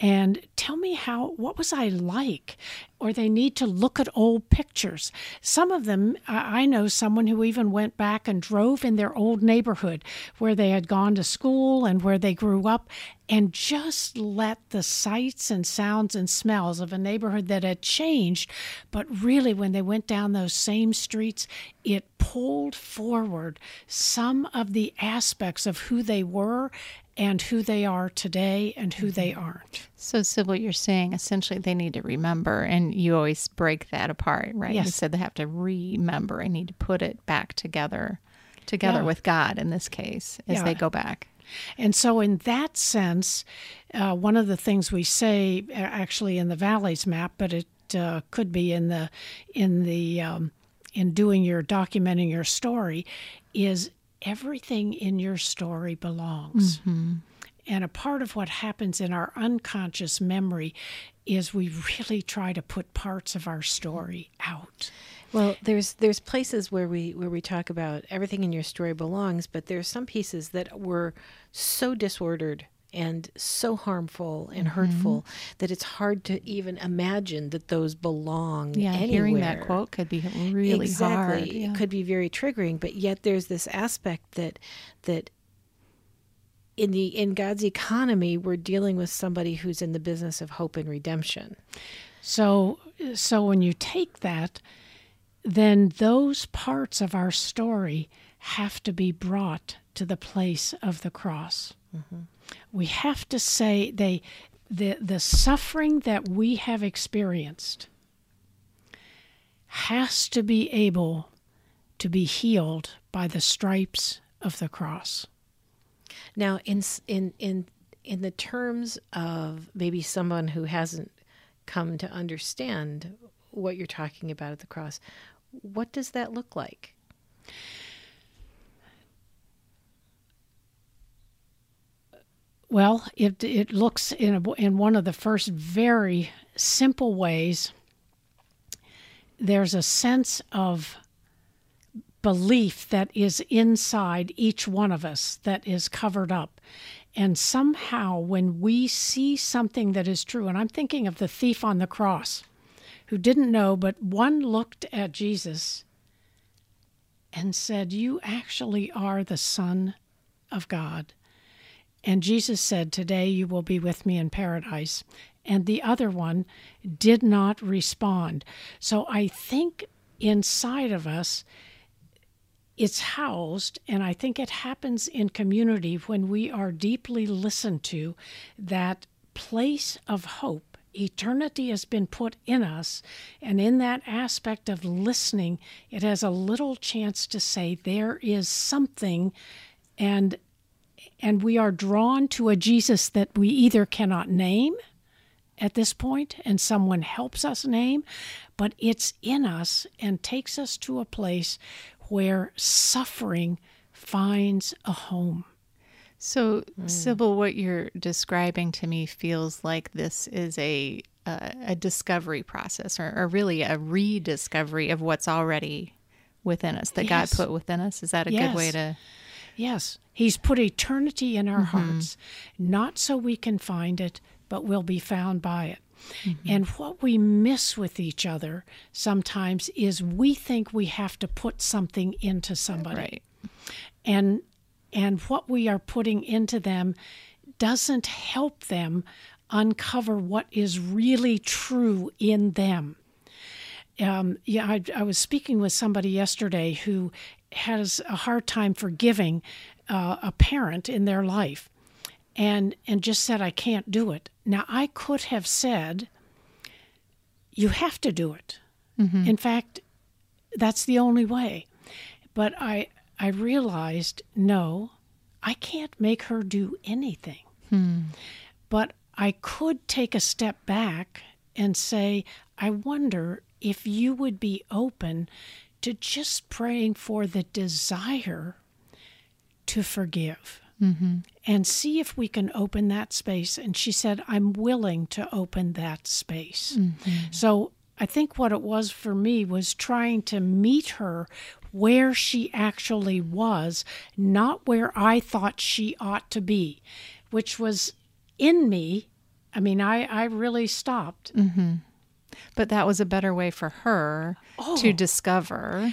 and 0.00 0.40
tell 0.56 0.76
me 0.76 0.94
how, 0.94 1.34
what 1.36 1.58
was 1.58 1.72
I 1.72 1.88
like? 1.88 2.56
Or 2.98 3.12
they 3.12 3.28
need 3.28 3.56
to 3.56 3.66
look 3.66 4.00
at 4.00 4.08
old 4.14 4.48
pictures. 4.48 5.12
Some 5.42 5.70
of 5.70 5.84
them, 5.84 6.16
I 6.26 6.62
I 6.62 6.66
know 6.66 6.86
someone 6.88 7.26
who 7.26 7.44
even 7.44 7.70
went 7.72 7.96
back 7.96 8.26
and 8.28 8.40
drove 8.40 8.84
in 8.84 8.96
their 8.96 9.14
old 9.14 9.42
neighborhood 9.42 10.04
where 10.38 10.54
they 10.54 10.70
had 10.70 10.88
gone 10.88 11.14
to 11.16 11.24
school 11.24 11.84
and 11.84 12.02
where 12.02 12.18
they 12.18 12.32
grew 12.34 12.66
up 12.66 12.88
and 13.28 13.52
just 13.52 14.16
let 14.16 14.58
the 14.70 14.82
sights 14.82 15.50
and 15.50 15.66
sounds 15.66 16.14
and 16.14 16.28
smells 16.30 16.80
of 16.80 16.92
a 16.92 16.98
neighborhood 16.98 17.48
that 17.48 17.64
had 17.64 17.82
changed, 17.82 18.50
but 18.90 19.06
really 19.22 19.54
when 19.54 19.72
they 19.72 19.82
went 19.82 20.06
down 20.06 20.32
those 20.32 20.52
same 20.54 20.92
streets, 20.92 21.46
it 21.82 22.04
pulled 22.18 22.74
forward 22.74 23.58
some 23.86 24.46
of 24.54 24.72
the 24.72 24.94
aspects 25.00 25.66
of 25.66 25.78
who 25.78 26.02
they 26.02 26.22
were 26.22 26.70
and 27.16 27.42
who 27.42 27.62
they 27.62 27.84
are 27.84 28.08
today 28.08 28.72
and 28.76 28.94
who 28.94 29.10
they 29.10 29.34
aren't. 29.34 29.86
So, 29.96 30.22
Sybil, 30.22 30.56
you're 30.56 30.72
saying 30.72 31.12
essentially 31.12 31.58
they 31.58 31.74
need 31.74 31.94
to 31.94 32.02
remember, 32.02 32.62
and 32.62 32.94
you 32.94 33.14
always 33.16 33.46
break 33.48 33.90
that 33.90 34.10
apart, 34.10 34.50
right? 34.54 34.70
You 34.74 34.76
Yes. 34.84 34.94
said 34.94 35.12
they 35.12 35.18
have 35.18 35.34
to 35.34 35.46
remember 35.46 36.40
and 36.40 36.52
need 36.52 36.68
to 36.68 36.74
put 36.74 37.02
it 37.02 37.24
back 37.26 37.52
together, 37.54 38.18
together 38.66 39.00
Yeah. 39.00 39.04
with 39.04 39.22
God 39.22 39.58
in 39.58 39.70
this 39.70 39.88
case, 39.88 40.38
as 40.48 40.58
Yeah. 40.58 40.64
they 40.64 40.74
go 40.74 40.88
back. 40.90 41.28
And 41.76 41.94
so, 41.94 42.20
in 42.20 42.38
that 42.38 42.76
sense, 42.78 43.44
uh, 43.92 44.14
one 44.14 44.36
of 44.36 44.46
the 44.46 44.56
things 44.56 44.90
we 44.90 45.02
say, 45.02 45.64
uh, 45.70 45.74
actually 45.74 46.38
in 46.38 46.48
the 46.48 46.56
valleys 46.56 47.06
map, 47.06 47.32
but 47.36 47.52
it 47.52 47.66
uh, 47.94 48.22
could 48.30 48.50
be 48.52 48.72
in 48.72 48.88
the 48.88 49.10
in 49.54 49.82
the 49.82 50.20
um, 50.22 50.50
in 50.94 51.12
doing 51.12 51.42
your 51.42 51.62
documenting 51.62 52.30
your 52.30 52.44
story, 52.44 53.04
is 53.52 53.90
everything 54.22 54.92
in 54.92 55.18
your 55.18 55.36
story 55.36 55.94
belongs. 55.94 56.78
Mm-hmm. 56.78 57.14
And 57.66 57.84
a 57.84 57.88
part 57.88 58.22
of 58.22 58.34
what 58.34 58.48
happens 58.48 59.00
in 59.00 59.12
our 59.12 59.32
unconscious 59.36 60.20
memory 60.20 60.74
is 61.26 61.54
we 61.54 61.70
really 62.00 62.22
try 62.22 62.52
to 62.52 62.62
put 62.62 62.92
parts 62.94 63.34
of 63.34 63.46
our 63.46 63.62
story 63.62 64.30
out. 64.40 64.90
Well, 65.32 65.56
there's 65.62 65.94
there's 65.94 66.20
places 66.20 66.70
where 66.70 66.88
we 66.88 67.12
where 67.12 67.30
we 67.30 67.40
talk 67.40 67.70
about 67.70 68.04
everything 68.10 68.44
in 68.44 68.52
your 68.52 68.64
story 68.64 68.92
belongs, 68.92 69.46
but 69.46 69.66
there's 69.66 69.88
some 69.88 70.06
pieces 70.06 70.50
that 70.50 70.78
were 70.78 71.14
so 71.52 71.94
disordered 71.94 72.66
and 72.92 73.30
so 73.36 73.76
harmful 73.76 74.50
and 74.54 74.68
mm-hmm. 74.68 74.80
hurtful 74.80 75.26
that 75.58 75.70
it's 75.70 75.82
hard 75.82 76.24
to 76.24 76.46
even 76.46 76.76
imagine 76.78 77.50
that 77.50 77.68
those 77.68 77.94
belong 77.94 78.74
Yeah, 78.74 78.92
anywhere. 78.92 79.08
hearing 79.08 79.40
that 79.40 79.62
quote 79.62 79.90
could 79.90 80.08
be 80.08 80.20
really 80.52 80.86
exactly. 80.86 81.16
hard. 81.16 81.46
Yeah. 81.48 81.70
It 81.70 81.76
could 81.76 81.88
be 81.88 82.02
very 82.02 82.28
triggering, 82.28 82.78
but 82.78 82.94
yet 82.94 83.22
there's 83.22 83.46
this 83.46 83.66
aspect 83.68 84.32
that 84.32 84.58
that 85.02 85.30
in 86.76 86.90
the 86.90 87.06
in 87.06 87.34
God's 87.34 87.64
economy, 87.64 88.36
we're 88.36 88.56
dealing 88.56 88.96
with 88.96 89.10
somebody 89.10 89.54
who's 89.54 89.82
in 89.82 89.92
the 89.92 90.00
business 90.00 90.40
of 90.40 90.50
hope 90.50 90.76
and 90.76 90.88
redemption. 90.88 91.56
So, 92.20 92.78
so 93.14 93.44
when 93.44 93.62
you 93.62 93.72
take 93.72 94.20
that, 94.20 94.60
then 95.44 95.92
those 95.98 96.46
parts 96.46 97.00
of 97.00 97.14
our 97.14 97.30
story 97.30 98.08
have 98.38 98.82
to 98.84 98.92
be 98.92 99.12
brought 99.12 99.76
to 99.94 100.04
the 100.04 100.16
place 100.16 100.72
of 100.82 101.02
the 101.02 101.10
cross. 101.10 101.74
Mm-hmm. 101.94 102.22
We 102.70 102.86
have 102.86 103.28
to 103.28 103.38
say 103.38 103.90
they, 103.90 104.22
the 104.70 104.96
the 105.00 105.20
suffering 105.20 106.00
that 106.00 106.28
we 106.28 106.56
have 106.56 106.82
experienced 106.82 107.88
has 109.66 110.28
to 110.30 110.42
be 110.42 110.70
able 110.70 111.30
to 111.98 112.08
be 112.08 112.24
healed 112.24 112.90
by 113.10 113.28
the 113.28 113.40
stripes 113.40 114.20
of 114.40 114.58
the 114.58 114.68
cross. 114.68 115.26
Now, 116.36 116.58
in 116.64 116.82
in 117.06 117.32
in 117.38 117.66
in 118.04 118.22
the 118.22 118.30
terms 118.30 118.98
of 119.12 119.70
maybe 119.74 120.02
someone 120.02 120.48
who 120.48 120.64
hasn't 120.64 121.10
come 121.66 121.96
to 121.98 122.10
understand 122.10 123.16
what 123.50 123.76
you're 123.76 123.86
talking 123.86 124.30
about 124.30 124.52
at 124.52 124.58
the 124.58 124.66
cross, 124.66 125.00
what 125.60 125.92
does 125.92 126.10
that 126.10 126.32
look 126.32 126.56
like? 126.56 126.94
Well, 132.72 133.04
it 133.14 133.44
it 133.44 133.70
looks 133.70 134.12
in 134.12 134.34
a, 134.34 134.52
in 134.52 134.78
one 134.78 134.96
of 134.96 135.04
the 135.04 135.12
first 135.12 135.48
very 135.48 136.30
simple 136.56 137.14
ways. 137.14 137.70
There's 139.38 139.74
a 139.74 139.82
sense 139.82 140.40
of 140.52 140.96
belief 142.22 142.88
that 142.88 143.10
is 143.12 143.44
inside 143.50 144.32
each 144.36 144.66
one 144.66 144.90
of 144.90 145.04
us 145.04 145.38
that 145.42 145.66
is 145.66 145.90
covered 145.90 146.32
up. 146.32 146.62
And 147.14 147.36
somehow, 147.36 148.18
when 148.18 148.58
we 148.58 148.88
see 148.88 149.36
something 149.36 149.92
that 149.92 150.08
is 150.08 150.24
true, 150.24 150.48
and 150.48 150.56
I'm 150.56 150.68
thinking 150.68 151.06
of 151.06 151.18
the 151.18 151.28
thief 151.28 151.62
on 151.62 151.76
the 151.76 151.86
cross 151.86 152.42
who 153.08 153.18
didn't 153.18 153.52
know, 153.52 153.76
but 153.76 154.02
one 154.02 154.40
looked 154.40 154.86
at 154.94 155.12
Jesus 155.12 155.84
and 157.34 157.54
said, 157.54 157.92
You 157.92 158.18
actually 158.22 158.90
are 158.92 159.22
the 159.22 159.36
Son 159.36 159.94
of 160.50 160.68
God. 160.68 161.12
And 162.04 162.22
Jesus 162.22 162.60
said, 162.60 162.92
Today 162.92 163.28
you 163.28 163.46
will 163.46 163.62
be 163.62 163.78
with 163.78 164.04
me 164.04 164.18
in 164.18 164.30
paradise. 164.30 165.04
And 165.44 165.66
the 165.66 165.82
other 165.82 166.10
one 166.10 166.46
did 166.98 167.22
not 167.22 167.60
respond. 167.60 168.44
So 168.78 169.06
I 169.08 169.28
think 169.28 169.86
inside 170.20 170.92
of 170.92 171.06
us, 171.06 171.44
it's 172.76 173.00
housed, 173.00 173.78
and 173.86 174.02
I 174.02 174.12
think 174.12 174.38
it 174.38 174.50
happens 174.50 175.06
in 175.06 175.28
community 175.28 175.96
when 175.96 176.28
we 176.28 176.50
are 176.50 176.72
deeply 176.72 177.26
listened 177.26 177.82
to, 177.84 178.14
that 178.58 179.06
place 179.34 179.98
of 180.08 180.24
hope. 180.24 180.76
Eternity 180.94 181.70
has 181.70 181.84
been 181.84 182.06
put 182.06 182.36
in 182.46 182.62
us, 182.62 183.02
and 183.40 183.60
in 183.60 183.78
that 183.78 184.02
aspect 184.06 184.68
of 184.68 184.84
listening, 184.84 185.58
it 185.90 186.02
has 186.02 186.22
a 186.22 186.30
little 186.30 186.76
chance 186.76 187.26
to 187.26 187.40
say 187.40 187.74
there 187.74 188.18
is 188.22 188.48
something, 188.48 189.32
and 189.98 190.36
and 191.22 191.42
we 191.42 191.56
are 191.56 191.70
drawn 191.70 192.26
to 192.28 192.48
a 192.48 192.56
Jesus 192.56 193.08
that 193.10 193.38
we 193.38 193.48
either 193.48 193.86
cannot 193.86 194.28
name 194.28 194.74
at 195.58 195.74
this 195.74 195.92
point 195.92 196.36
and 196.44 196.60
someone 196.60 197.02
helps 197.02 197.44
us 197.44 197.64
name, 197.64 198.02
but 198.56 198.74
it's 198.78 199.14
in 199.22 199.46
us 199.46 199.86
and 200.00 200.22
takes 200.22 200.58
us 200.58 200.76
to 200.78 200.98
a 200.98 201.04
place 201.04 201.58
where 202.08 202.52
suffering 202.56 203.58
finds 203.92 204.74
a 204.84 204.92
home. 204.92 205.44
So, 206.18 206.62
mm. 206.80 206.90
Sybil, 206.90 207.36
what 207.36 207.54
you're 207.54 207.90
describing 207.98 208.72
to 208.72 208.86
me 208.86 209.06
feels 209.06 209.62
like 209.64 209.92
this 209.92 210.26
is 210.28 210.58
a 210.58 211.02
a, 211.24 211.54
a 211.68 211.76
discovery 211.76 212.42
process, 212.42 212.98
or, 212.98 213.12
or, 213.16 213.28
really 213.28 213.62
a 213.62 213.78
rediscovery 213.78 214.90
of 214.90 215.00
what's 215.00 215.28
already 215.28 215.94
within 216.42 216.74
us 216.74 216.90
that 216.90 217.04
yes. 217.04 217.32
God 217.32 217.44
put 217.44 217.52
within 217.52 217.78
us. 217.78 218.02
Is 218.02 218.10
that 218.10 218.26
a 218.26 218.32
yes. 218.32 218.48
good 218.48 218.56
way 218.56 218.70
to? 218.72 218.96
Yes, 219.56 219.98
He's 220.12 220.36
put 220.36 220.58
eternity 220.58 221.36
in 221.36 221.48
our 221.48 221.60
mm-hmm. 221.60 221.78
hearts, 221.78 222.16
not 222.58 222.98
so 222.98 223.16
we 223.16 223.36
can 223.36 223.58
find 223.58 224.00
it, 224.00 224.20
but 224.48 224.64
we'll 224.64 224.82
be 224.82 224.98
found 224.98 225.40
by 225.40 225.66
it. 225.66 225.78
Mm-hmm. 226.24 226.48
And 226.48 226.66
what 226.68 227.02
we 227.02 227.16
miss 227.16 227.76
with 227.78 227.98
each 227.98 228.26
other 228.26 228.64
sometimes 228.92 229.70
is 229.70 230.02
we 230.02 230.34
think 230.34 230.72
we 230.72 230.86
have 230.86 231.18
to 231.20 231.28
put 231.28 231.62
something 231.62 232.14
into 232.20 232.56
somebody. 232.56 232.96
Right. 232.96 233.22
And 234.04 234.42
and 234.92 235.20
what 235.22 235.48
we 235.48 235.68
are 235.68 235.78
putting 235.78 236.22
into 236.22 236.60
them 236.60 236.94
doesn't 237.58 238.06
help 238.06 238.64
them 238.64 239.04
uncover 239.48 240.18
what 240.18 240.46
is 240.50 240.78
really 240.78 241.38
true 241.38 242.10
in 242.18 242.52
them. 242.52 242.96
Um, 244.00 244.38
yeah, 244.44 244.66
I, 244.66 244.82
I, 244.94 245.02
was 245.02 245.18
speaking 245.18 245.60
with 245.60 245.72
somebody 245.72 246.08
yesterday 246.08 246.72
who 246.72 247.12
has 247.52 248.00
a 248.08 248.16
hard 248.16 248.46
time 248.46 248.74
forgiving 248.74 249.42
uh, 249.88 250.16
a 250.22 250.32
parent 250.32 250.88
in 250.88 251.04
their 251.04 251.24
life, 251.24 251.68
and 252.36 252.74
and 252.86 253.02
just 253.02 253.24
said 253.24 253.40
I 253.40 253.50
can't 253.50 253.90
do 253.90 254.12
it. 254.12 254.30
Now 254.44 254.64
I 254.68 254.88
could 254.88 255.22
have 255.22 255.46
said 255.46 256.08
you 257.52 257.68
have 257.68 258.00
to 258.00 258.12
do 258.12 258.32
it. 258.32 258.58
Mm-hmm. 258.98 259.26
In 259.26 259.36
fact, 259.36 259.80
that's 260.54 260.84
the 260.84 260.98
only 260.98 261.24
way. 261.24 261.66
But 262.34 262.54
I 262.58 262.88
I 263.18 263.28
realized 263.28 264.22
no, 264.34 264.92
I 265.42 265.54
can't 265.54 265.94
make 265.98 266.24
her 266.24 266.42
do 266.42 266.76
anything. 266.84 267.44
Hmm. 267.70 268.00
But 268.68 268.92
I 269.16 269.32
could 269.40 269.86
take 269.86 270.14
a 270.14 270.20
step 270.20 270.64
back 270.66 271.22
and 271.54 271.76
say, 271.76 272.24
I 272.58 272.70
wonder 272.70 273.42
if 273.60 273.86
you 273.86 274.14
would 274.14 274.40
be 274.40 274.64
open 274.70 275.28
to 275.82 275.94
just 275.94 276.48
praying 276.48 276.94
for 276.94 277.26
the 277.26 277.42
desire 277.44 278.56
to 279.66 279.82
forgive 279.82 280.60
mm-hmm. 280.80 281.18
and 281.46 281.66
see 281.66 282.00
if 282.00 282.16
we 282.16 282.28
can 282.28 282.50
open 282.54 282.88
that 282.88 283.12
space. 283.12 283.58
And 283.58 283.76
she 283.76 283.92
said, 283.92 284.22
I'm 284.26 284.52
willing 284.52 285.06
to 285.08 285.28
open 285.34 285.74
that 285.74 286.06
space. 286.06 286.76
Mm-hmm. 286.78 287.10
So 287.30 287.72
I 287.98 288.06
think 288.06 288.38
what 288.38 288.52
it 288.52 288.62
was 288.62 288.90
for 288.90 289.14
me 289.14 289.44
was 289.44 289.74
trying 289.74 290.22
to 290.22 290.40
meet 290.40 290.90
her 290.90 291.28
where 291.70 292.12
she 292.12 292.52
actually 292.52 293.20
was, 293.20 293.84
not 294.16 294.66
where 294.66 294.92
I 294.96 295.20
thought 295.20 295.60
she 295.60 295.96
ought 296.00 296.30
to 296.30 296.40
be, 296.40 296.82
which 297.30 297.58
was 297.58 297.92
in 298.38 298.68
me. 298.68 299.08
I 299.54 299.60
mean, 299.60 299.80
I, 299.80 300.04
I 300.04 300.24
really 300.24 300.66
stopped. 300.66 301.34
Mm-hmm. 301.34 301.76
But 302.54 302.68
that 302.68 302.86
was 302.86 303.00
a 303.00 303.06
better 303.06 303.34
way 303.34 303.50
for 303.50 303.70
her 303.70 304.36
oh. 304.58 304.76
to 304.78 304.92
discover 304.92 305.92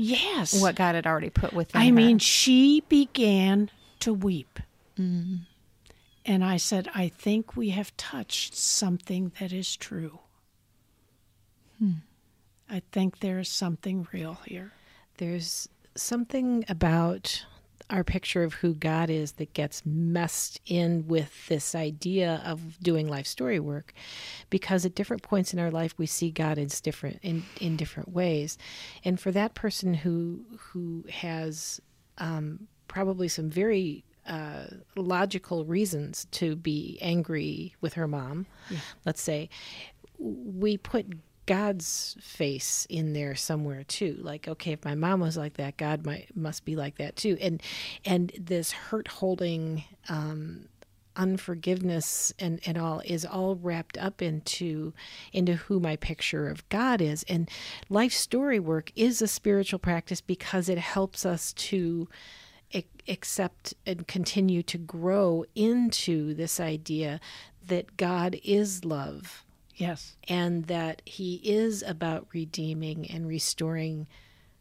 Yes. 0.00 0.62
What 0.62 0.76
God 0.76 0.94
had 0.94 1.08
already 1.08 1.28
put 1.28 1.52
within 1.52 1.80
her. 1.80 1.84
I 1.84 1.88
her. 1.88 1.92
mean, 1.92 2.20
she 2.20 2.84
began 2.88 3.68
to 3.98 4.14
weep. 4.14 4.60
Mm. 4.96 5.40
And 6.24 6.44
I 6.44 6.56
said, 6.56 6.88
I 6.94 7.08
think 7.08 7.56
we 7.56 7.70
have 7.70 7.96
touched 7.96 8.54
something 8.54 9.32
that 9.40 9.52
is 9.52 9.74
true. 9.76 10.20
Hmm. 11.80 11.92
I 12.70 12.82
think 12.92 13.18
there's 13.18 13.48
something 13.48 14.06
real 14.12 14.38
here. 14.46 14.70
There's 15.16 15.68
something 15.96 16.64
about 16.68 17.44
our 17.90 18.04
picture 18.04 18.42
of 18.42 18.54
who 18.54 18.74
God 18.74 19.08
is 19.10 19.32
that 19.32 19.54
gets 19.54 19.84
messed 19.84 20.60
in 20.66 21.06
with 21.08 21.48
this 21.48 21.74
idea 21.74 22.42
of 22.44 22.78
doing 22.80 23.08
life 23.08 23.26
story 23.26 23.58
work 23.58 23.92
because 24.50 24.84
at 24.84 24.94
different 24.94 25.22
points 25.22 25.52
in 25.52 25.58
our 25.58 25.70
life 25.70 25.94
we 25.96 26.06
see 26.06 26.30
God 26.30 26.58
as 26.58 26.80
different 26.80 27.18
in, 27.22 27.44
in 27.60 27.76
different 27.76 28.10
ways. 28.10 28.58
And 29.04 29.18
for 29.18 29.32
that 29.32 29.54
person 29.54 29.94
who 29.94 30.44
who 30.58 31.04
has 31.10 31.80
um, 32.18 32.68
probably 32.88 33.28
some 33.28 33.48
very 33.48 34.04
uh, 34.26 34.66
logical 34.94 35.64
reasons 35.64 36.26
to 36.32 36.56
be 36.56 36.98
angry 37.00 37.74
with 37.80 37.94
her 37.94 38.06
mom, 38.06 38.46
yeah. 38.70 38.78
let's 39.06 39.22
say, 39.22 39.48
we 40.18 40.76
put 40.76 41.06
God's 41.48 42.14
face 42.20 42.86
in 42.90 43.14
there 43.14 43.34
somewhere 43.34 43.82
too. 43.82 44.18
Like, 44.20 44.46
okay, 44.46 44.72
if 44.72 44.84
my 44.84 44.94
mom 44.94 45.20
was 45.20 45.38
like 45.38 45.54
that, 45.54 45.78
God 45.78 46.04
might 46.04 46.28
must 46.36 46.66
be 46.66 46.76
like 46.76 46.98
that 46.98 47.16
too. 47.16 47.38
And 47.40 47.62
and 48.04 48.30
this 48.38 48.70
hurt 48.70 49.08
holding 49.08 49.84
um, 50.10 50.66
unforgiveness 51.16 52.34
and, 52.38 52.60
and 52.66 52.76
all 52.76 53.00
is 53.02 53.24
all 53.24 53.56
wrapped 53.56 53.96
up 53.96 54.20
into 54.20 54.92
into 55.32 55.54
who 55.54 55.80
my 55.80 55.96
picture 55.96 56.50
of 56.50 56.68
God 56.68 57.00
is. 57.00 57.22
And 57.30 57.50
life 57.88 58.12
story 58.12 58.60
work 58.60 58.92
is 58.94 59.22
a 59.22 59.26
spiritual 59.26 59.78
practice 59.78 60.20
because 60.20 60.68
it 60.68 60.78
helps 60.78 61.24
us 61.24 61.54
to 61.54 62.08
accept 63.08 63.72
and 63.86 64.06
continue 64.06 64.62
to 64.62 64.76
grow 64.76 65.42
into 65.54 66.34
this 66.34 66.60
idea 66.60 67.18
that 67.66 67.96
God 67.96 68.38
is 68.44 68.84
love 68.84 69.46
Yes. 69.78 70.16
And 70.28 70.64
that 70.64 71.02
he 71.04 71.36
is 71.44 71.82
about 71.82 72.26
redeeming 72.32 73.08
and 73.10 73.26
restoring 73.26 74.06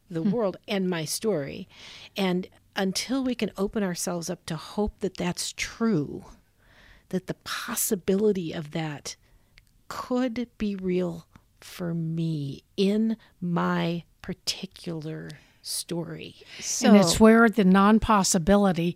the 0.09 0.21
hmm. 0.21 0.31
world 0.31 0.57
and 0.67 0.89
my 0.89 1.05
story. 1.05 1.67
And 2.15 2.47
until 2.75 3.23
we 3.23 3.35
can 3.35 3.51
open 3.57 3.83
ourselves 3.83 4.29
up 4.29 4.45
to 4.45 4.55
hope 4.55 4.99
that 4.99 5.17
that's 5.17 5.53
true, 5.53 6.25
that 7.09 7.27
the 7.27 7.33
possibility 7.33 8.53
of 8.53 8.71
that 8.71 9.15
could 9.87 10.47
be 10.57 10.75
real 10.75 11.27
for 11.59 11.93
me 11.93 12.63
in 12.75 13.17
my 13.41 14.03
particular 14.21 15.31
story. 15.61 16.35
So, 16.59 16.89
and 16.89 16.97
it's 16.97 17.19
where 17.19 17.49
the 17.49 17.65
non 17.65 17.99
possibility 17.99 18.95